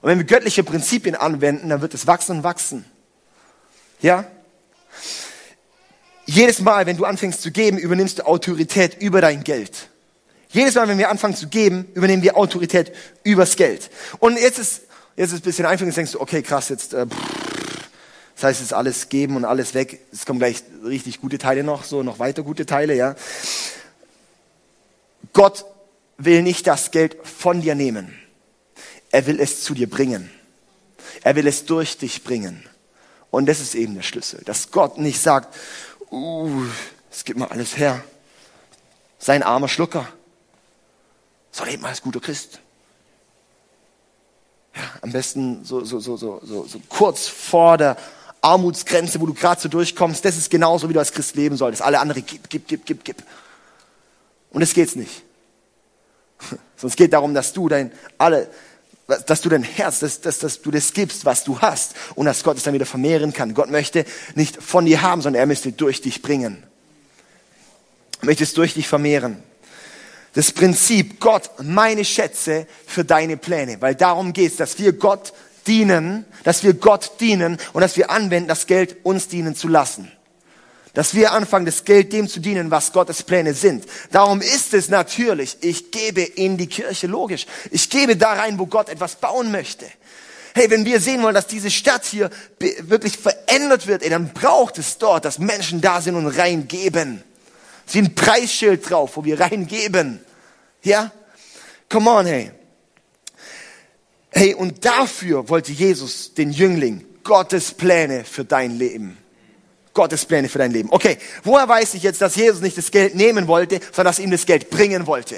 [0.00, 2.84] Und wenn wir göttliche Prinzipien anwenden, dann wird es wachsen und wachsen.
[4.00, 4.24] Ja?
[6.26, 9.88] Jedes Mal, wenn du anfängst zu geben, übernimmst du Autorität über dein Geld.
[10.48, 12.92] Jedes Mal, wenn wir anfangen zu geben, übernehmen wir Autorität
[13.24, 13.90] übers Geld.
[14.18, 14.82] Und jetzt ist,
[15.20, 17.06] jetzt ist es ein bisschen einfach, jetzt denkst du, okay, krass, jetzt, äh,
[18.34, 20.00] das heißt, es ist alles geben und alles weg.
[20.10, 23.14] Es kommen gleich richtig gute Teile noch, so noch weiter gute Teile, ja.
[25.34, 25.66] Gott
[26.16, 28.18] will nicht das Geld von dir nehmen.
[29.10, 30.30] Er will es zu dir bringen.
[31.22, 32.64] Er will es durch dich bringen.
[33.30, 35.54] Und das ist eben der Schlüssel, dass Gott nicht sagt,
[36.10, 36.64] uh,
[37.10, 38.02] es gibt mal alles her.
[39.18, 40.08] Sein armer Schlucker.
[41.52, 42.60] So lebt man als guter Christ.
[44.74, 47.96] Ja, am besten so, so, so, so, so, so kurz vor der
[48.40, 50.24] Armutsgrenze, wo du gerade so durchkommst.
[50.24, 51.82] Das ist genauso, wie du als Christ leben solltest.
[51.82, 53.22] Alle andere gib, gib, gib, gib, gib.
[54.50, 55.22] Und es geht's nicht.
[56.76, 58.48] Sonst geht darum, dass du dein, alle,
[59.26, 62.42] dass du dein Herz, dass, dass, dass du das gibst, was du hast und dass
[62.42, 63.54] Gott es dann wieder vermehren kann.
[63.54, 64.04] Gott möchte
[64.34, 66.62] nicht von dir haben, sondern er möchte durch dich bringen.
[68.20, 69.42] Er möchte es durch dich vermehren.
[70.34, 75.32] Das Prinzip, Gott, meine Schätze für deine Pläne, weil darum geht es, dass wir Gott
[75.66, 80.10] dienen, dass wir Gott dienen und dass wir anwenden, das Geld uns dienen zu lassen.
[80.94, 83.84] Dass wir anfangen, das Geld dem zu dienen, was Gottes Pläne sind.
[84.10, 87.46] Darum ist es natürlich, ich gebe in die Kirche, logisch.
[87.70, 89.86] Ich gebe da rein, wo Gott etwas bauen möchte.
[90.54, 92.28] Hey, wenn wir sehen wollen, dass diese Stadt hier
[92.80, 97.22] wirklich verändert wird, ey, dann braucht es dort, dass Menschen da sind und reingeben.
[97.92, 100.20] Wie ein Preisschild drauf, wo wir reingeben.
[100.82, 101.10] Ja?
[101.88, 102.52] Come on, hey.
[104.30, 109.18] Hey, und dafür wollte Jesus den Jüngling Gottes Pläne für dein Leben
[109.92, 110.88] Gottes Pläne für dein Leben.
[110.92, 114.30] Okay, woher weiß ich jetzt, dass Jesus nicht das Geld nehmen wollte, sondern dass ihm
[114.30, 115.36] das Geld bringen wollte?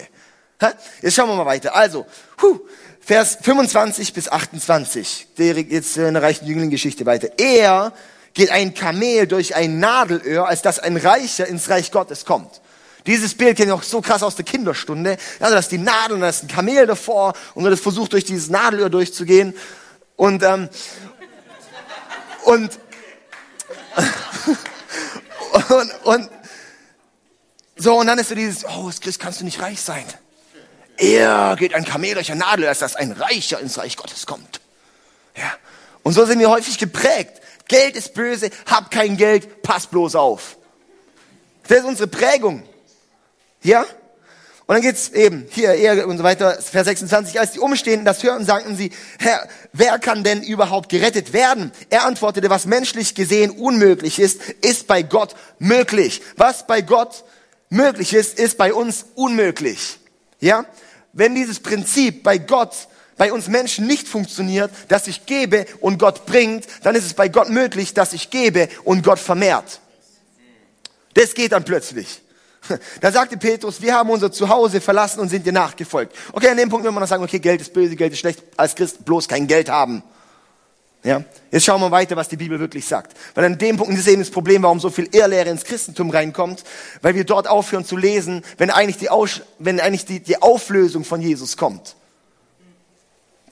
[1.01, 1.75] Jetzt schauen wir mal weiter.
[1.75, 2.07] Also,
[2.41, 2.61] huh,
[3.01, 7.31] Vers 25 bis 28, jetzt in der reichen Jüngling-Geschichte weiter.
[7.39, 7.93] Er
[8.35, 12.61] geht ein Kamel durch ein Nadelöhr, als dass ein Reicher ins Reich Gottes kommt.
[13.07, 15.17] Dieses Bild kenne ich auch so krass aus der Kinderstunde.
[15.41, 18.49] Also, dass die Nadel und da ist ein Kamel davor und wird versucht, durch dieses
[18.49, 19.55] Nadelöhr durchzugehen.
[20.17, 20.69] Und, ähm,
[22.45, 22.79] und
[25.69, 26.31] und, und
[27.77, 30.05] so, und dann ist so dieses, oh, Christ kannst du nicht reich sein.
[30.97, 34.61] Er geht ein Kamel durch eine Nadel, als dass ein Reicher ins Reich Gottes kommt.
[35.37, 35.53] Ja.
[36.03, 37.41] Und so sind wir häufig geprägt.
[37.73, 40.59] Geld ist böse, hab kein Geld, pass bloß auf.
[41.67, 42.65] Das ist unsere Prägung.
[43.63, 43.87] Ja?
[44.67, 47.41] Und dann geht's eben hier, er und so weiter, Vers 26.
[47.41, 51.73] Als die Umstehenden das hörten, sagten sie, Herr, wer kann denn überhaupt gerettet werden?
[51.89, 56.21] Er antwortete, was menschlich gesehen unmöglich ist, ist bei Gott möglich.
[56.37, 57.25] Was bei Gott
[57.71, 59.99] möglich ist, ist bei uns unmöglich.
[60.41, 60.67] Ja?
[61.15, 62.75] Wenn dieses Prinzip bei Gott
[63.23, 67.29] bei uns Menschen nicht funktioniert, dass ich gebe und Gott bringt, dann ist es bei
[67.29, 69.79] Gott möglich, dass ich gebe und Gott vermehrt.
[71.15, 72.21] Das geht dann plötzlich.
[73.01, 76.17] Da sagte Petrus, wir haben unser Zuhause verlassen und sind dir nachgefolgt.
[76.33, 78.43] Okay, an dem Punkt will man dann sagen, okay, Geld ist böse, Geld ist schlecht,
[78.57, 80.03] als Christ bloß kein Geld haben.
[81.05, 83.17] Ja, jetzt schauen wir weiter, was die Bibel wirklich sagt.
[83.37, 86.65] Weil an dem Punkt ist eben das Problem, warum so viel Irrlehre ins Christentum reinkommt,
[87.03, 91.05] weil wir dort aufhören zu lesen, wenn eigentlich die, Aus wenn eigentlich die, die Auflösung
[91.05, 91.95] von Jesus kommt.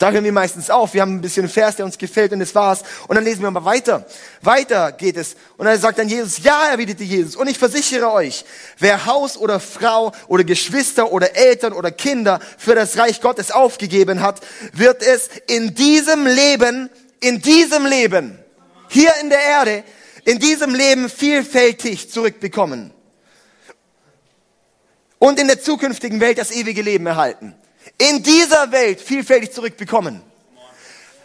[0.01, 0.95] Da hören wir meistens auf.
[0.95, 2.83] Wir haben ein bisschen Vers, der uns gefällt und das war's.
[3.07, 4.07] Und dann lesen wir mal weiter.
[4.41, 5.37] Weiter geht es.
[5.59, 7.37] Und dann sagt dann Jesus, ja, erwiderte Jesus.
[7.37, 8.47] Und ich versichere euch,
[8.79, 14.23] wer Haus oder Frau oder Geschwister oder Eltern oder Kinder für das Reich Gottes aufgegeben
[14.23, 14.41] hat,
[14.73, 16.89] wird es in diesem Leben,
[17.21, 18.39] in diesem Leben,
[18.89, 19.85] hier in der Erde,
[20.25, 22.95] in diesem Leben vielfältig zurückbekommen.
[25.19, 27.55] und in der zukünftigen Welt das ewige Leben erhalten.
[28.01, 30.23] In dieser Welt vielfältig zurückbekommen.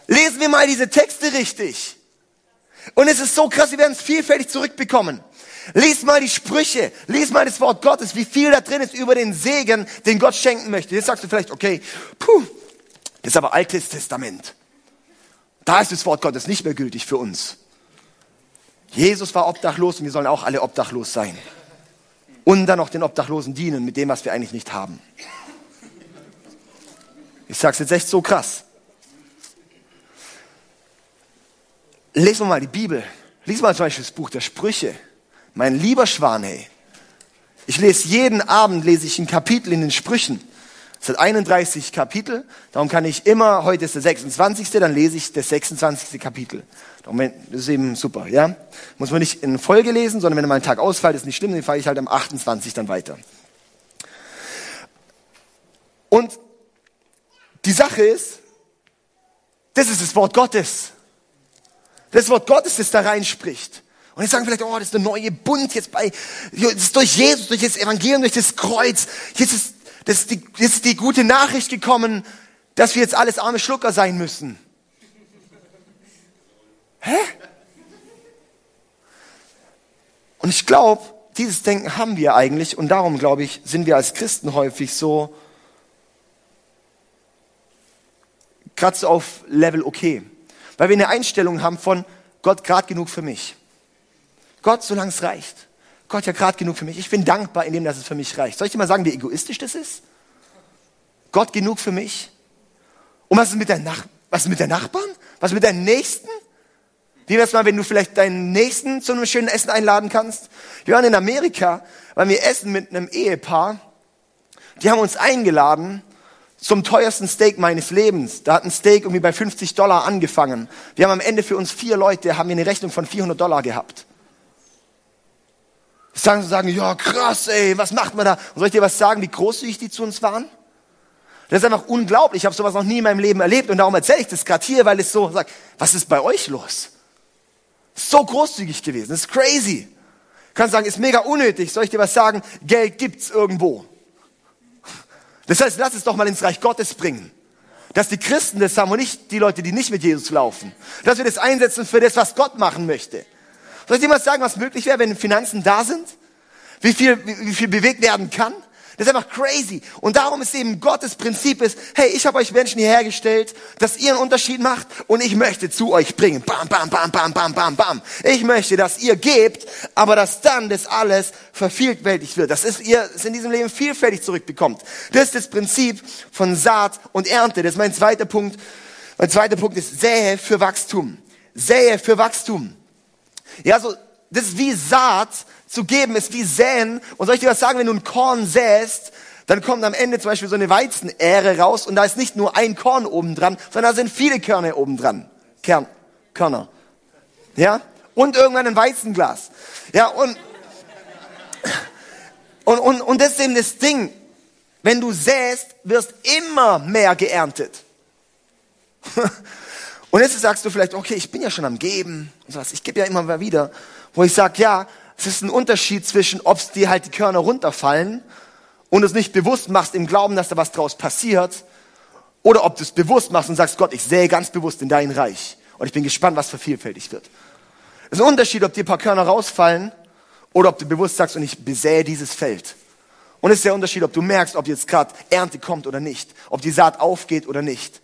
[0.08, 1.96] Lesen wir mal diese Texte richtig.
[2.94, 5.20] Und es ist so krass, wir werden es vielfältig zurückbekommen.
[5.72, 9.14] Lies mal die Sprüche, lies mal das Wort Gottes, wie viel da drin ist über
[9.14, 10.94] den Segen, den Gott schenken möchte.
[10.94, 11.80] Jetzt sagst du vielleicht, okay,
[12.18, 12.42] puh,
[13.22, 14.54] das ist aber Altes Testament.
[15.64, 17.56] Da ist das Wort Gottes nicht mehr gültig für uns.
[18.92, 21.36] Jesus war obdachlos und wir sollen auch alle obdachlos sein.
[22.44, 25.00] Und dann noch den Obdachlosen dienen mit dem, was wir eigentlich nicht haben.
[27.48, 28.64] Ich sag's jetzt echt so krass.
[32.14, 33.04] Lesen wir mal die Bibel.
[33.44, 34.94] Lies mal zum Beispiel das Buch der Sprüche.
[35.54, 36.66] Mein lieber Schwan, hey.
[37.66, 40.40] Ich lese jeden Abend, lese ich ein Kapitel in den Sprüchen.
[41.00, 45.32] Es hat 31 Kapitel, darum kann ich immer, heute ist der 26., dann lese ich
[45.32, 46.20] das 26.
[46.20, 46.62] Kapitel.
[47.02, 48.56] Darum, das ist eben super, ja.
[48.98, 51.52] Muss man nicht in Folge lesen, sondern wenn mal ein Tag ausfällt, ist nicht schlimm,
[51.52, 53.18] dann fahre ich halt am 28 dann weiter.
[56.08, 56.38] Und
[57.66, 58.38] die Sache ist,
[59.74, 60.92] das ist das Wort Gottes.
[62.12, 63.82] Das Wort Gottes, das da reinspricht.
[64.14, 66.10] Und jetzt sagen vielleicht, oh, das ist der neue Bund jetzt bei,
[66.52, 69.06] das ist durch Jesus, durch das Evangelium, durch das Kreuz.
[69.34, 69.74] Jetzt ist,
[70.06, 72.24] das ist, die, jetzt ist die gute Nachricht gekommen,
[72.76, 74.58] dass wir jetzt alles arme Schlucker sein müssen.
[77.00, 77.16] Hä?
[80.38, 81.02] Und ich glaube,
[81.36, 85.34] dieses Denken haben wir eigentlich und darum, glaube ich, sind wir als Christen häufig so,
[88.76, 90.22] gerade so auf Level okay.
[90.78, 92.04] Weil wir eine Einstellung haben von
[92.42, 93.56] Gott gerade genug für mich.
[94.62, 95.66] Gott, solange es reicht.
[96.08, 96.98] Gott ja gerade genug für mich.
[96.98, 98.58] Ich bin dankbar in dem, dass es für mich reicht.
[98.58, 100.02] Soll ich dir mal sagen, wie egoistisch das ist?
[101.32, 102.30] Gott genug für mich?
[103.28, 105.08] Und was ist mit, der Nach was ist mit der Nachbarn?
[105.40, 106.28] Was ist mit deinen Nächsten?
[107.26, 110.48] Wie wär's mal, wenn du vielleicht deinen Nächsten zu einem schönen Essen einladen kannst?
[110.84, 111.84] Wir waren in Amerika,
[112.14, 113.80] weil wir essen mit einem Ehepaar.
[114.82, 116.02] Die haben uns eingeladen
[116.58, 118.42] zum teuersten Steak meines Lebens.
[118.42, 120.68] Da hat ein Steak irgendwie bei 50 Dollar angefangen.
[120.94, 123.62] Wir haben am Ende für uns vier Leute, haben wir eine Rechnung von 400 Dollar
[123.62, 124.06] gehabt
[126.16, 128.32] sagen sie sagen, ja krass, ey, was macht man da?
[128.32, 130.46] Und soll ich dir was sagen, wie großzügig die zu uns waren?
[131.48, 132.42] Das ist einfach unglaublich.
[132.42, 134.64] Ich habe sowas noch nie in meinem Leben erlebt und darum erzähle ich das gerade
[134.64, 136.90] hier, weil es so sagt, was ist bei euch los?
[137.94, 139.88] So großzügig gewesen, das ist crazy.
[140.48, 141.72] Ich kann sagen, ist mega unnötig.
[141.72, 142.42] Soll ich dir was sagen?
[142.62, 143.84] Geld gibt's irgendwo.
[145.46, 147.30] Das heißt, lass es doch mal ins Reich Gottes bringen.
[147.94, 150.72] Dass die Christen das haben und nicht die Leute, die nicht mit Jesus laufen.
[151.04, 153.24] Dass wir das einsetzen für das, was Gott machen möchte.
[153.86, 156.06] Soll ich dir mal sagen, was möglich wäre, wenn Finanzen da sind?
[156.80, 158.52] Wie viel, wie, viel bewegt werden kann?
[158.96, 159.82] Das ist einfach crazy.
[160.00, 163.98] Und darum ist eben Gottes Prinzip ist, hey, ich habe euch Menschen hierher gestellt, dass
[163.98, 166.42] ihr einen Unterschied macht und ich möchte zu euch bringen.
[166.42, 168.02] Bam, bam, bam, bam, bam, bam, bam.
[168.24, 172.50] Ich möchte, dass ihr gebt, aber dass dann das alles vervielfältigt wird.
[172.50, 174.82] Das ist, ihr es in diesem Leben vielfältig zurückbekommt.
[175.12, 177.62] Das ist das Prinzip von Saat und Ernte.
[177.62, 178.58] Das ist mein zweiter Punkt.
[179.18, 181.18] Mein zweiter Punkt ist Sähe für Wachstum.
[181.54, 182.74] Sähe für Wachstum.
[183.64, 183.94] Ja, so,
[184.30, 185.30] das ist wie Saat
[185.76, 187.00] zu geben, ist wie säen.
[187.18, 189.12] Und soll ich dir was sagen, wenn du ein Korn säst,
[189.46, 192.56] dann kommt am Ende zum Beispiel so eine Weizenähre raus und da ist nicht nur
[192.56, 195.30] ein Korn oben dran, sondern da sind viele Körner oben dran.
[195.62, 195.86] Kern,
[196.34, 196.68] Körner.
[197.54, 197.80] Ja?
[198.14, 199.50] Und irgendwann ein Weizenglas.
[199.92, 200.36] Ja, und,
[202.64, 204.12] und, und, und das ist eben das Ding.
[204.82, 207.82] Wenn du säst, wirst immer mehr geerntet.
[210.10, 212.72] Und jetzt sagst du vielleicht, okay, ich bin ja schon am Geben und sowas.
[212.72, 213.70] Ich gebe ja immer wieder,
[214.14, 217.38] wo ich sage, ja, es ist ein Unterschied zwischen, ob es dir halt die Körner
[217.38, 218.22] runterfallen
[218.90, 221.64] und es nicht bewusst machst im Glauben, dass da was draus passiert,
[222.42, 225.10] oder ob du es bewusst machst und sagst, Gott, ich sähe ganz bewusst in dein
[225.10, 227.28] Reich und ich bin gespannt, was vervielfältigt wird.
[228.10, 229.90] Es ist ein Unterschied, ob dir ein paar Körner rausfallen
[230.52, 232.76] oder ob du bewusst sagst, und ich besähe dieses Feld.
[233.40, 236.30] Und es ist der Unterschied, ob du merkst, ob jetzt gerade Ernte kommt oder nicht,
[236.50, 238.00] ob die Saat aufgeht oder nicht.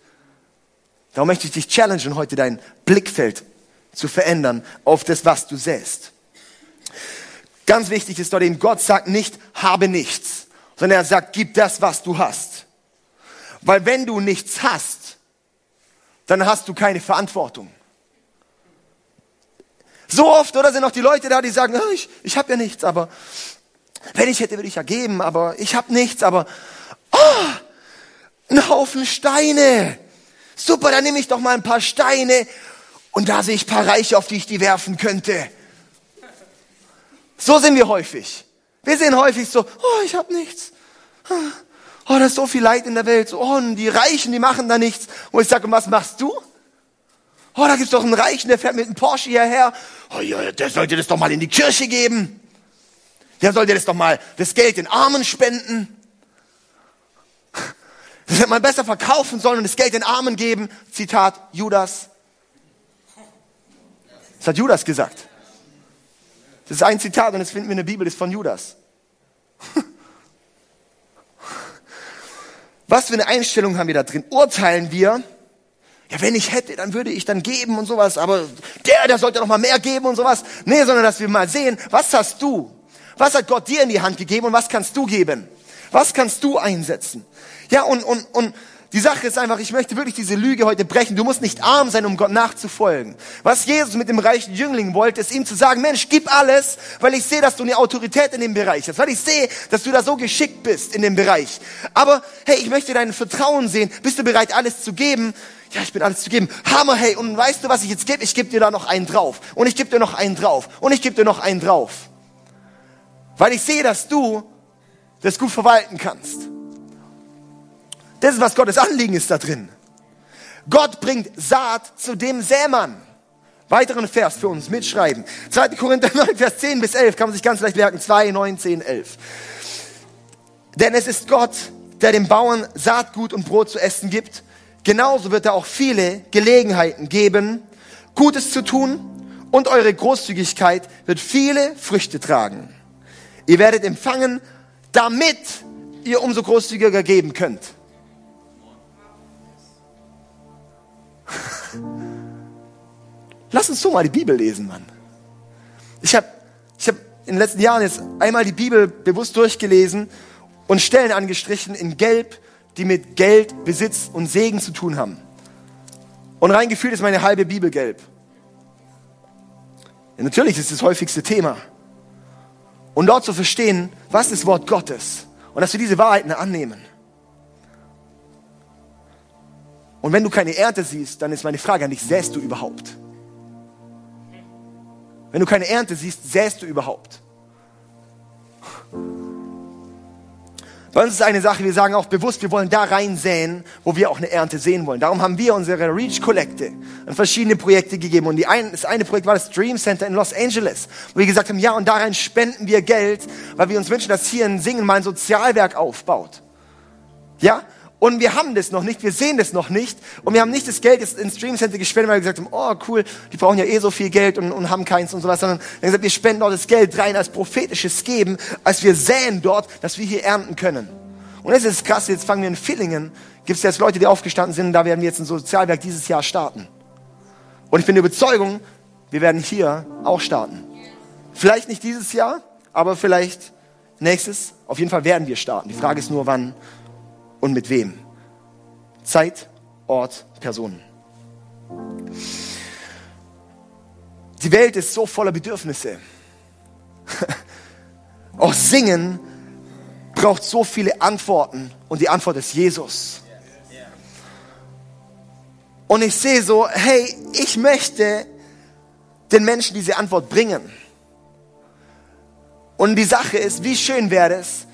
[1.13, 3.43] Darum möchte ich dich challengen, heute dein Blickfeld
[3.93, 6.12] zu verändern auf das, was du säst.
[7.65, 10.47] Ganz wichtig ist dort eben, Gott sagt nicht, habe nichts,
[10.77, 12.65] sondern er sagt, gib das, was du hast.
[13.61, 15.17] Weil wenn du nichts hast,
[16.25, 17.71] dann hast du keine Verantwortung.
[20.07, 22.57] So oft, oder sind auch die Leute da, die sagen, oh, ich, ich habe ja
[22.57, 23.09] nichts, aber
[24.13, 26.45] wenn ich hätte, würde ich ja geben, aber ich habe nichts, aber
[27.11, 27.17] oh,
[28.49, 29.97] ein Haufen Steine.
[30.55, 32.45] Super, dann nehme ich doch mal ein paar Steine
[33.11, 35.49] und da sehe ich ein paar Reiche, auf die ich die werfen könnte.
[37.37, 38.45] So sind wir häufig.
[38.83, 40.71] Wir sehen häufig so, oh, ich habe nichts.
[41.29, 43.33] Oh, da ist so viel Leid in der Welt.
[43.33, 45.07] Oh, und die Reichen, die machen da nichts.
[45.31, 46.33] Und ich sage, was machst du?
[47.55, 49.73] Oh, da gibt's doch einen Reichen, der fährt mit einem Porsche hierher.
[50.15, 52.39] Oh ja, der sollte das doch mal in die Kirche geben.
[53.41, 55.95] Ja, sollt ihr das doch mal, das Geld den Armen spenden?
[58.25, 60.69] Das hätte man besser verkaufen sollen und das Geld den Armen geben.
[60.91, 62.09] Zitat Judas.
[64.39, 65.27] Das hat Judas gesagt.
[66.67, 68.75] Das ist ein Zitat und das finden wir in der Bibel, das ist von Judas.
[72.87, 74.23] Was für eine Einstellung haben wir da drin?
[74.29, 75.23] Urteilen wir,
[76.09, 78.45] ja, wenn ich hätte, dann würde ich dann geben und sowas, aber
[78.85, 80.43] der, der sollte noch mal mehr geben und sowas.
[80.65, 82.71] Nee, sondern dass wir mal sehen, was hast du?
[83.17, 85.47] Was hat Gott dir in die Hand gegeben und was kannst du geben?
[85.91, 87.25] Was kannst du einsetzen?
[87.69, 88.53] Ja, und, und, und
[88.93, 91.15] die Sache ist einfach, ich möchte wirklich diese Lüge heute brechen.
[91.15, 93.15] Du musst nicht arm sein, um Gott nachzufolgen.
[93.41, 97.15] Was Jesus mit dem reichen Jüngling wollte, ist ihm zu sagen, Mensch, gib alles, weil
[97.15, 99.91] ich sehe, dass du eine Autorität in dem Bereich hast, weil ich sehe, dass du
[99.91, 101.59] da so geschickt bist in dem Bereich.
[101.95, 103.91] Aber hey, ich möchte dein Vertrauen sehen.
[104.03, 105.33] Bist du bereit, alles zu geben?
[105.71, 106.47] Ja, ich bin alles zu geben.
[106.63, 108.23] Hammer, hey, und weißt du, was ich jetzt gebe?
[108.23, 109.41] Ich gebe dir da noch einen drauf.
[109.55, 110.69] Und ich gebe dir noch einen drauf.
[110.81, 111.93] Und ich gebe dir noch einen drauf.
[113.37, 114.43] Weil ich sehe, dass du
[115.21, 116.52] das gut verwalten kannst.
[118.23, 119.67] Das ist, was Gottes Anliegen ist da drin.
[120.69, 122.95] Gott bringt Saat zu dem Sämann.
[123.67, 125.25] Weiteren Vers für uns mitschreiben.
[125.49, 125.67] 2.
[125.75, 127.99] Korinther 9, Vers 10 bis 11 kann man sich ganz leicht merken.
[127.99, 129.17] 2, 9, 10, 11.
[130.75, 131.51] Denn es ist Gott,
[131.99, 134.43] der dem Bauern Saatgut und Brot zu essen gibt.
[134.85, 137.61] Genauso wird er auch viele Gelegenheiten geben,
[138.15, 139.01] Gutes zu tun
[139.51, 142.73] und eure Großzügigkeit wird viele Früchte tragen.
[143.47, 144.39] Ihr werdet empfangen,
[144.93, 145.39] damit
[146.05, 147.59] ihr umso großzügiger geben könnt.
[153.51, 154.83] Lass uns so mal die Bibel lesen, Mann.
[156.01, 156.27] Ich habe
[156.77, 160.09] ich hab in den letzten Jahren jetzt einmal die Bibel bewusst durchgelesen
[160.67, 162.39] und Stellen angestrichen in Gelb,
[162.77, 165.17] die mit Geld, Besitz und Segen zu tun haben.
[166.39, 168.01] Und reingefühlt ist meine halbe Bibel gelb.
[170.17, 171.57] Ja, natürlich ist das, häufigste Thema.
[172.93, 176.81] Und dort zu verstehen, was ist Wort Gottes und dass wir diese Wahrheiten annehmen.
[180.03, 182.97] Und wenn du keine Ernte siehst, dann ist meine Frage an dich, säst du überhaupt?
[185.31, 187.21] Wenn du keine Ernte siehst, säst du überhaupt?
[190.91, 193.95] Bei uns ist eine Sache, wir sagen auch bewusst, wir wollen da rein säen, wo
[193.95, 194.99] wir auch eine Ernte sehen wollen.
[194.99, 196.73] Darum haben wir unsere Reach-Kollekte
[197.05, 198.27] an verschiedene Projekte gegeben.
[198.27, 201.47] Und ein, das eine Projekt war das Dream Center in Los Angeles, wo wir gesagt
[201.47, 203.21] haben, ja, und da rein spenden wir Geld,
[203.55, 206.43] weil wir uns wünschen, dass hier ein Singen mal ein Sozialwerk aufbaut.
[207.39, 207.63] Ja?
[208.03, 209.97] Und wir haben das noch nicht, wir sehen das noch nicht.
[210.25, 212.75] Und wir haben nicht das Geld jetzt ins Stream gespendet, weil wir gesagt haben, oh
[212.89, 215.59] cool, die brauchen ja eh so viel Geld und, und haben keins und sowas, sondern
[215.59, 218.35] wir haben gesagt, wir spenden dort das Geld rein als prophetisches Geben,
[218.65, 220.89] als wir säen dort, dass wir hier ernten können.
[221.43, 223.13] Und das ist krass, jetzt fangen wir in Villingen,
[223.45, 226.23] gibt es jetzt Leute, die aufgestanden sind, da werden wir jetzt ein Sozialwerk dieses Jahr
[226.23, 226.67] starten.
[227.69, 228.59] Und ich bin der Überzeugung,
[229.11, 230.65] wir werden hier auch starten.
[231.31, 232.41] Vielleicht nicht dieses Jahr,
[232.73, 233.53] aber vielleicht
[233.99, 234.55] nächstes.
[234.67, 235.69] Auf jeden Fall werden wir starten.
[235.69, 236.53] Die Frage ist nur, wann
[237.43, 237.99] und mit wem.
[239.03, 239.49] Zeit,
[239.85, 240.79] Ort, Personen.
[244.41, 245.99] Die Welt ist so voller Bedürfnisse.
[248.37, 249.19] Auch Singen
[250.15, 253.21] braucht so viele Antworten und die Antwort ist Jesus.
[255.87, 258.25] Und ich sehe so, hey, ich möchte
[259.33, 260.61] den Menschen diese Antwort bringen.
[262.77, 264.65] Und die Sache ist, wie schön wäre es,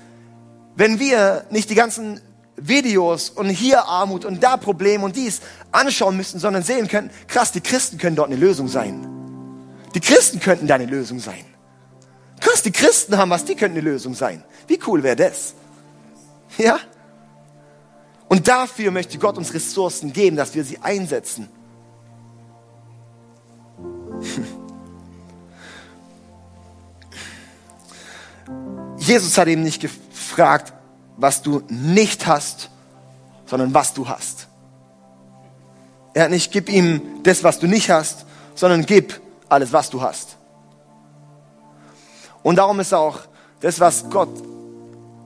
[0.76, 2.20] wenn wir nicht die ganzen
[2.60, 5.40] Videos und hier Armut und da Problem und dies
[5.72, 9.06] anschauen müssen, sondern sehen können, krass, die Christen können dort eine Lösung sein.
[9.94, 11.44] Die Christen könnten da eine Lösung sein.
[12.40, 14.44] Krass, die Christen haben was, die könnten eine Lösung sein.
[14.66, 15.54] Wie cool wäre das?
[16.56, 16.78] Ja?
[18.28, 21.48] Und dafür möchte Gott uns Ressourcen geben, dass wir sie einsetzen.
[28.98, 30.72] Jesus hat eben nicht gefragt,
[31.20, 32.70] was du nicht hast,
[33.46, 34.48] sondern was du hast.
[36.14, 40.00] Er hat nicht, gib ihm das, was du nicht hast, sondern gib alles, was du
[40.00, 40.36] hast.
[42.42, 43.20] Und darum ist auch
[43.60, 44.30] das, was Gott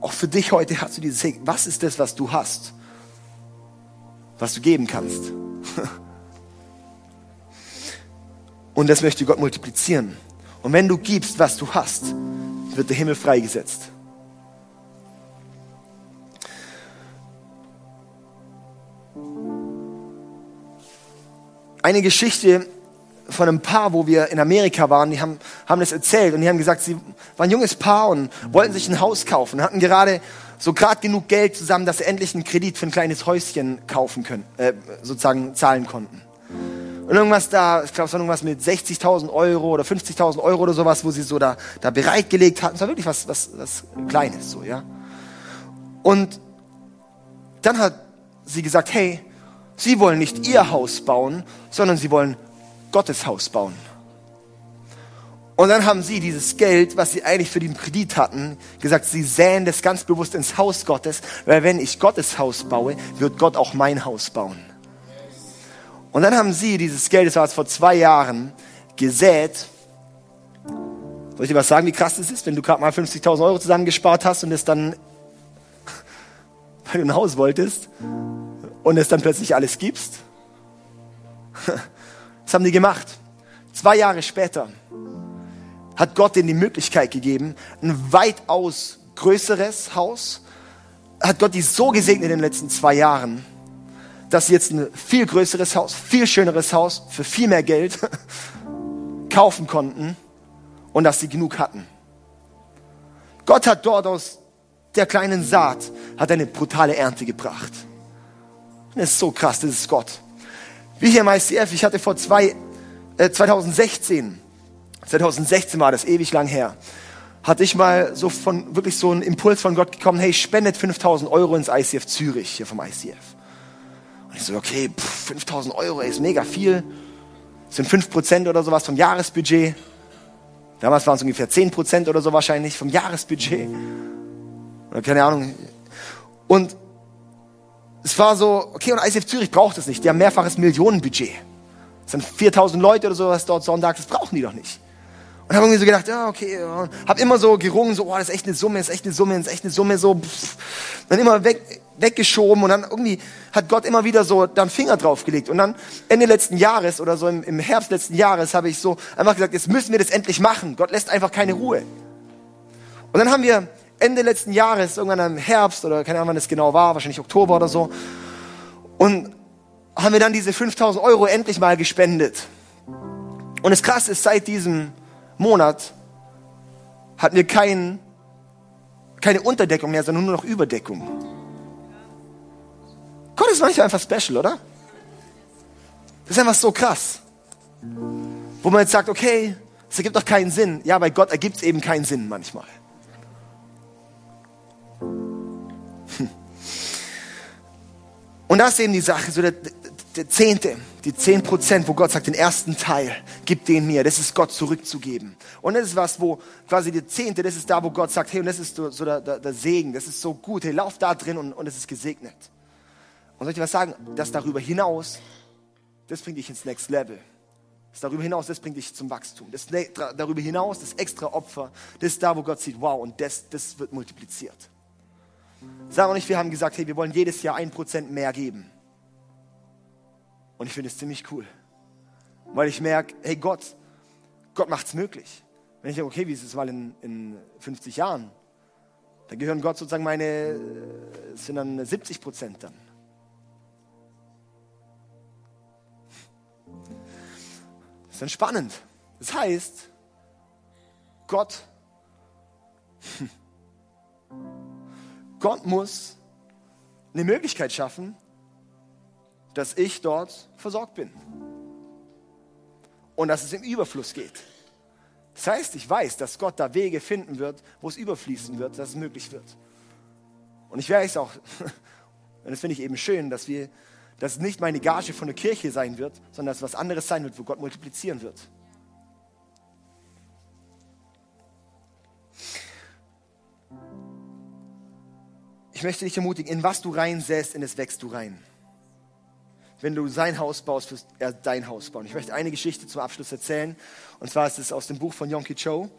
[0.01, 2.73] auch für dich heute hat, so dieses, hey, was ist das, was du hast,
[4.37, 5.31] was du geben kannst?
[8.75, 10.17] Und das möchte Gott multiplizieren.
[10.61, 12.13] Und wenn du gibst, was du hast,
[12.75, 13.89] wird der Himmel freigesetzt.
[21.85, 22.65] Eine Geschichte
[23.29, 26.49] von einem Paar, wo wir in Amerika waren, die haben, haben das erzählt und die
[26.49, 26.95] haben gesagt, sie
[27.37, 30.19] waren ein junges Paar und wollten sich ein Haus kaufen, hatten gerade
[30.57, 34.23] so gerade genug Geld zusammen, dass sie endlich einen Kredit für ein kleines Häuschen kaufen
[34.23, 34.73] können, äh,
[35.03, 36.21] sozusagen zahlen konnten.
[37.07, 40.73] Und irgendwas da, ich glaube, es war irgendwas mit 60.000 Euro oder 50.000 Euro oder
[40.73, 42.75] sowas, wo sie so da, da bereitgelegt hatten.
[42.75, 44.81] Es war wirklich was, was, was Kleines, so, ja.
[46.01, 46.39] Und
[47.61, 47.93] dann hat
[48.43, 49.19] sie gesagt, hey,
[49.75, 52.37] sie wollen nicht ihr Haus bauen, sondern sie wollen
[52.91, 53.73] Gottes Haus bauen.
[55.57, 59.23] Und dann haben sie dieses Geld, was sie eigentlich für den Kredit hatten, gesagt, sie
[59.23, 63.55] säen das ganz bewusst ins Haus Gottes, weil wenn ich Gottes Haus baue, wird Gott
[63.55, 64.57] auch mein Haus bauen.
[66.11, 68.51] Und dann haben sie dieses Geld, das war vor zwei Jahren,
[68.97, 69.65] gesät.
[71.35, 73.59] Soll ich dir was sagen, wie krass das ist, wenn du gerade mal 50.000 Euro
[73.59, 74.95] zusammengespart hast und es dann,
[76.85, 77.89] weil du ein Haus wolltest
[78.85, 80.19] und es dann plötzlich alles gibst?
[82.45, 83.07] Das haben die gemacht.
[83.73, 84.69] Zwei Jahre später
[85.95, 90.41] hat Gott ihnen die Möglichkeit gegeben, ein weitaus größeres Haus,
[91.19, 93.43] hat Gott die so gesegnet in den letzten zwei Jahren,
[94.29, 97.97] dass sie jetzt ein viel größeres Haus, viel schöneres Haus für viel mehr Geld
[99.31, 100.15] kaufen konnten
[100.93, 101.87] und dass sie genug hatten.
[103.47, 104.37] Gott hat dort aus
[104.93, 107.73] der kleinen Saat hat eine brutale Ernte gebracht.
[108.95, 110.19] Das ist so krass, das ist Gott.
[110.99, 112.55] Wie hier im ICF, ich hatte vor zwei,
[113.17, 114.41] äh, 2016
[115.05, 116.75] 2016 war das ewig lang her,
[117.43, 121.31] hatte ich mal so von, wirklich so einen Impuls von Gott gekommen, hey, spendet 5000
[121.31, 123.15] Euro ins ICF Zürich, hier vom ICF.
[124.29, 126.83] Und ich so, okay, pff, 5000 Euro ey, ist mega viel.
[127.67, 129.75] Das sind 5% oder sowas vom Jahresbudget.
[130.79, 133.69] Damals waren es ungefähr 10% oder so wahrscheinlich vom Jahresbudget.
[134.91, 135.53] Oder keine Ahnung.
[136.47, 136.75] Und
[138.05, 140.03] es war so, okay, und ICF Zürich braucht es nicht.
[140.03, 141.31] Die haben mehrfaches Millionenbudget.
[142.05, 144.79] Es sind 4000 Leute oder sowas dort Sonntag, das brauchen die doch nicht.
[145.47, 146.87] Und habe irgendwie so gedacht, ja, okay, ja.
[147.07, 149.13] hab immer so gerungen, so, oh, das ist echt eine Summe, das ist echt eine
[149.13, 150.55] Summe, das ist echt eine Summe, so, pff.
[151.09, 153.17] dann immer weg, weggeschoben und dann irgendwie
[153.51, 155.49] hat Gott immer wieder so dann Finger draufgelegt.
[155.49, 155.73] Und dann
[156.07, 159.53] Ende letzten Jahres oder so im, im Herbst letzten Jahres habe ich so einfach gesagt,
[159.53, 160.75] jetzt müssen wir das endlich machen.
[160.75, 161.81] Gott lässt einfach keine Ruhe.
[163.13, 163.67] Und dann haben wir
[163.99, 167.55] Ende letzten Jahres, irgendwann im Herbst oder keine Ahnung, wann das genau war, wahrscheinlich Oktober
[167.55, 167.89] oder so,
[168.97, 169.35] und
[169.95, 172.43] haben wir dann diese 5000 Euro endlich mal gespendet.
[173.61, 174.91] Und das Krasse ist, seit diesem
[175.37, 175.93] Monat
[177.17, 177.99] hatten wir kein,
[179.21, 181.01] keine Unterdeckung mehr, sondern nur noch Überdeckung.
[183.35, 184.57] Gott ist manchmal einfach special, oder?
[186.27, 187.19] Das ist einfach so krass.
[188.61, 189.55] Wo man jetzt sagt, okay,
[189.89, 190.81] es ergibt doch keinen Sinn.
[190.83, 192.65] Ja, bei Gott ergibt es eben keinen Sinn manchmal.
[198.47, 199.53] Und das ist eben die Sache, so der,
[200.15, 203.15] der Zehnte, die zehn Prozent, wo Gott sagt, den ersten Teil,
[203.45, 204.03] gib den mir.
[204.03, 205.35] Das ist Gott zurückzugeben.
[205.61, 208.39] Und das ist was, wo quasi der Zehnte, das ist da, wo Gott sagt, hey,
[208.39, 210.97] und das ist so, so der, der, der, Segen, das ist so gut, hey, lauf
[210.97, 212.35] da drin und, und es ist gesegnet.
[213.37, 213.93] Und soll ich dir was sagen?
[214.15, 215.19] Das darüber hinaus,
[216.07, 217.19] das bringt dich ins Next Level.
[217.91, 219.51] Das darüber hinaus, das bringt dich zum Wachstum.
[219.51, 219.87] Das ne,
[220.17, 223.77] darüber hinaus, das extra Opfer, das ist da, wo Gott sieht, wow, und das, das
[223.79, 224.69] wird multipliziert.
[225.89, 228.69] Sagen wir nicht, wir haben gesagt, hey, wir wollen jedes Jahr ein Prozent mehr geben.
[230.57, 231.45] Und ich finde es ziemlich cool.
[232.53, 233.75] Weil ich merke, hey Gott,
[234.53, 235.43] Gott macht es möglich.
[235.81, 238.31] Wenn ich denke, okay, wie ist es mal in, in 50 Jahren?
[239.27, 240.23] Da gehören Gott sozusagen meine,
[241.33, 242.73] es sind dann 70 Prozent dann.
[248.05, 248.81] Das ist dann spannend.
[249.19, 249.89] Das heißt,
[251.27, 251.63] Gott,
[255.39, 256.17] Gott muss
[257.13, 258.15] eine Möglichkeit schaffen,
[259.53, 261.11] dass ich dort versorgt bin.
[263.15, 264.43] Und dass es im Überfluss geht.
[265.33, 268.89] Das heißt, ich weiß, dass Gott da Wege finden wird, wo es überfließen wird, dass
[268.89, 269.57] es möglich wird.
[270.69, 271.31] Und ich weiß auch,
[272.43, 273.69] und das finde ich eben schön, dass wir,
[274.19, 277.07] dass es nicht meine Gage von der Kirche sein wird, sondern dass es was anderes
[277.07, 278.49] sein wird, wo Gott multiplizieren wird.
[285.75, 288.43] Ich möchte dich ermutigen, in was du reinsäst, in das wächst du rein
[289.85, 292.07] wenn du sein Haus baust, wirst er dein Haus bauen.
[292.07, 293.75] Ich möchte eine Geschichte zum Abschluss erzählen.
[294.19, 295.91] Und zwar ist es aus dem Buch von Yonki Cho.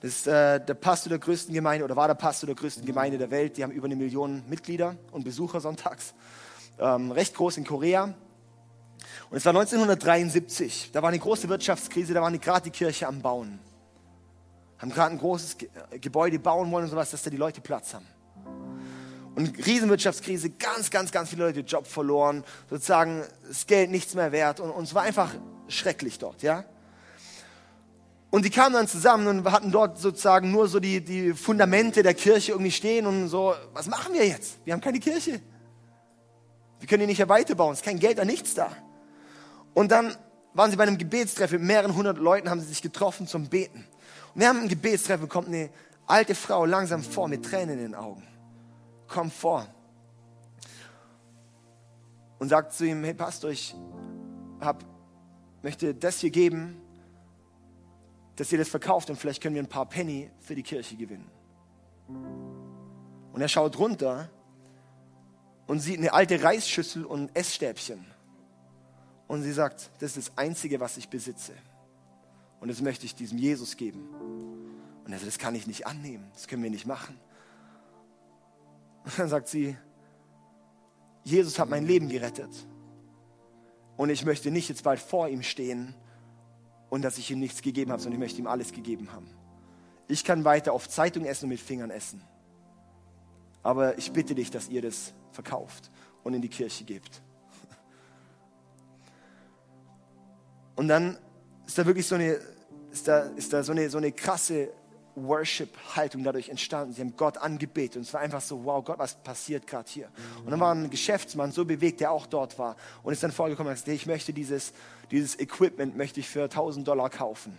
[0.00, 3.18] Das ist äh, der Pastor der größten Gemeinde oder war der Pastor der größten Gemeinde
[3.18, 3.56] der Welt.
[3.56, 6.14] Die haben über eine Million Mitglieder und Besucher sonntags.
[6.78, 8.04] Ähm, recht groß in Korea.
[8.04, 10.90] Und es war 1973.
[10.92, 13.58] Da war eine große Wirtschaftskrise, da waren gerade die Kirche am Bauen.
[14.78, 15.56] Haben gerade ein großes
[16.00, 18.06] Gebäude bauen wollen und sowas, dass da die Leute Platz haben.
[19.34, 24.60] Und Riesenwirtschaftskrise, ganz, ganz, ganz viele Leute Job verloren, sozusagen das Geld nichts mehr wert
[24.60, 25.34] und, und es war einfach
[25.68, 26.64] schrecklich dort, ja.
[28.30, 32.14] Und die kamen dann zusammen und hatten dort sozusagen nur so die, die Fundamente der
[32.14, 34.58] Kirche irgendwie stehen und so, was machen wir jetzt?
[34.64, 35.40] Wir haben keine Kirche.
[36.78, 38.70] Wir können die nicht weiterbauen, es ist kein Geld, da nichts da.
[39.74, 40.14] Und dann
[40.54, 43.86] waren sie bei einem Gebetstreffen mit mehreren hundert Leuten, haben sie sich getroffen zum Beten.
[44.34, 45.70] Und während einem Gebetstreffen kommt eine
[46.06, 48.26] alte Frau langsam vor mit Tränen in den Augen.
[49.12, 49.66] Kommt vor.
[52.38, 53.74] Und sagt zu ihm, hey Pastor, ich
[54.58, 54.82] hab,
[55.62, 56.80] möchte das hier geben,
[58.36, 61.30] dass ihr das verkauft und vielleicht können wir ein paar Penny für die Kirche gewinnen.
[62.08, 64.30] Und er schaut runter
[65.66, 68.06] und sieht eine alte Reisschüssel und Essstäbchen.
[69.28, 71.52] Und sie sagt, das ist das Einzige, was ich besitze.
[72.60, 74.08] Und das möchte ich diesem Jesus geben.
[75.04, 77.20] Und er sagt, das kann ich nicht annehmen, das können wir nicht machen.
[79.04, 79.76] Und dann sagt sie,
[81.24, 82.50] Jesus hat mein Leben gerettet.
[83.96, 85.94] Und ich möchte nicht jetzt bald vor ihm stehen
[86.90, 89.28] und dass ich ihm nichts gegeben habe, sondern ich möchte ihm alles gegeben haben.
[90.08, 92.22] Ich kann weiter auf Zeitung essen und mit Fingern essen.
[93.62, 95.90] Aber ich bitte dich, dass ihr das verkauft
[96.24, 97.22] und in die Kirche gebt.
[100.74, 101.16] Und dann
[101.66, 102.38] ist da wirklich so eine,
[102.90, 104.72] ist da, ist da so eine, so eine krasse
[105.14, 106.94] Worship-Haltung dadurch entstanden.
[106.94, 110.08] Sie haben Gott angebetet und es war einfach so, wow, Gott, was passiert gerade hier?
[110.44, 113.70] Und dann war ein Geschäftsmann so bewegt, der auch dort war und ist dann vorgekommen
[113.70, 114.72] und hat gesagt, ich möchte dieses,
[115.10, 117.58] dieses Equipment möchte ich für 1000 Dollar kaufen.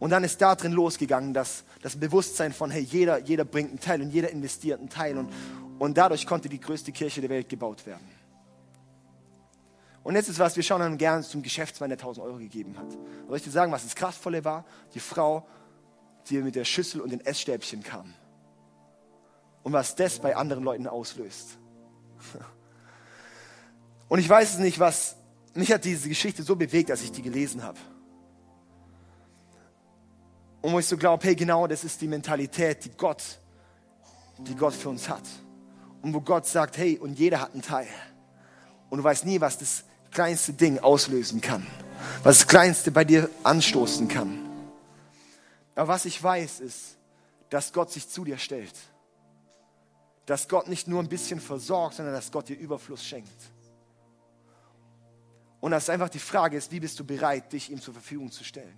[0.00, 3.80] Und dann ist da drin losgegangen, dass das Bewusstsein von, hey, jeder, jeder bringt einen
[3.80, 5.32] Teil und jeder investiert einen Teil und,
[5.78, 8.04] und dadurch konnte die größte Kirche der Welt gebaut werden.
[10.04, 12.92] Und jetzt ist was, wir schauen dann gerne zum Geschäftsmann, der 1000 Euro gegeben hat.
[13.26, 14.66] Soll ich dir sagen, was das Kraftvolle war?
[14.92, 15.48] Die Frau,
[16.28, 18.12] die mit der Schüssel und den Essstäbchen kam.
[19.62, 21.58] Und was das bei anderen Leuten auslöst.
[24.06, 25.16] Und ich weiß es nicht, was,
[25.54, 27.78] mich hat diese Geschichte so bewegt, als ich die gelesen habe.
[30.60, 33.22] Und wo ich so glaube, hey, genau das ist die Mentalität, die Gott,
[34.38, 35.24] die Gott für uns hat.
[36.02, 37.88] Und wo Gott sagt, hey, und jeder hat einen Teil.
[38.90, 39.84] Und du weißt nie, was das
[40.14, 41.66] kleinste Ding auslösen kann,
[42.22, 44.38] was das kleinste bei dir anstoßen kann.
[45.74, 46.96] Aber was ich weiß, ist,
[47.50, 48.74] dass Gott sich zu dir stellt.
[50.26, 53.28] Dass Gott nicht nur ein bisschen versorgt, sondern dass Gott dir Überfluss schenkt.
[55.60, 58.44] Und dass einfach die Frage ist, wie bist du bereit, dich ihm zur Verfügung zu
[58.44, 58.76] stellen?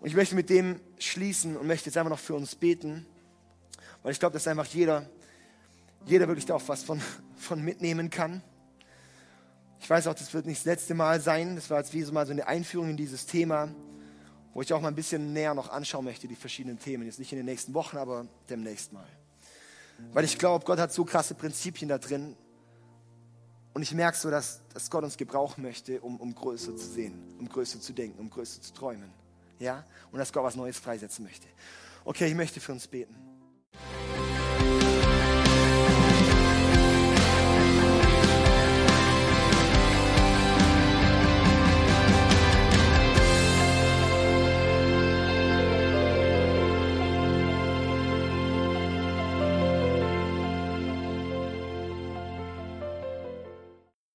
[0.00, 3.04] Und ich möchte mit dem schließen und möchte jetzt einfach noch für uns beten,
[4.02, 5.08] weil ich glaube, dass einfach jeder,
[6.06, 7.00] jeder wirklich da auch was von,
[7.36, 8.42] von mitnehmen kann.
[9.80, 11.56] Ich weiß auch, das wird nicht das letzte Mal sein.
[11.56, 13.68] Das war jetzt wie so mal so eine Einführung in dieses Thema,
[14.52, 17.04] wo ich auch mal ein bisschen näher noch anschauen möchte, die verschiedenen Themen.
[17.04, 19.06] Jetzt nicht in den nächsten Wochen, aber demnächst mal.
[20.12, 22.36] Weil ich glaube, Gott hat so krasse Prinzipien da drin.
[23.74, 27.36] Und ich merke so, dass, dass Gott uns gebrauchen möchte, um, um größer zu sehen,
[27.38, 29.12] um größer zu denken, um größer zu träumen.
[29.58, 29.84] Ja?
[30.10, 31.46] Und dass Gott was Neues freisetzen möchte.
[32.04, 33.14] Okay, ich möchte für uns beten.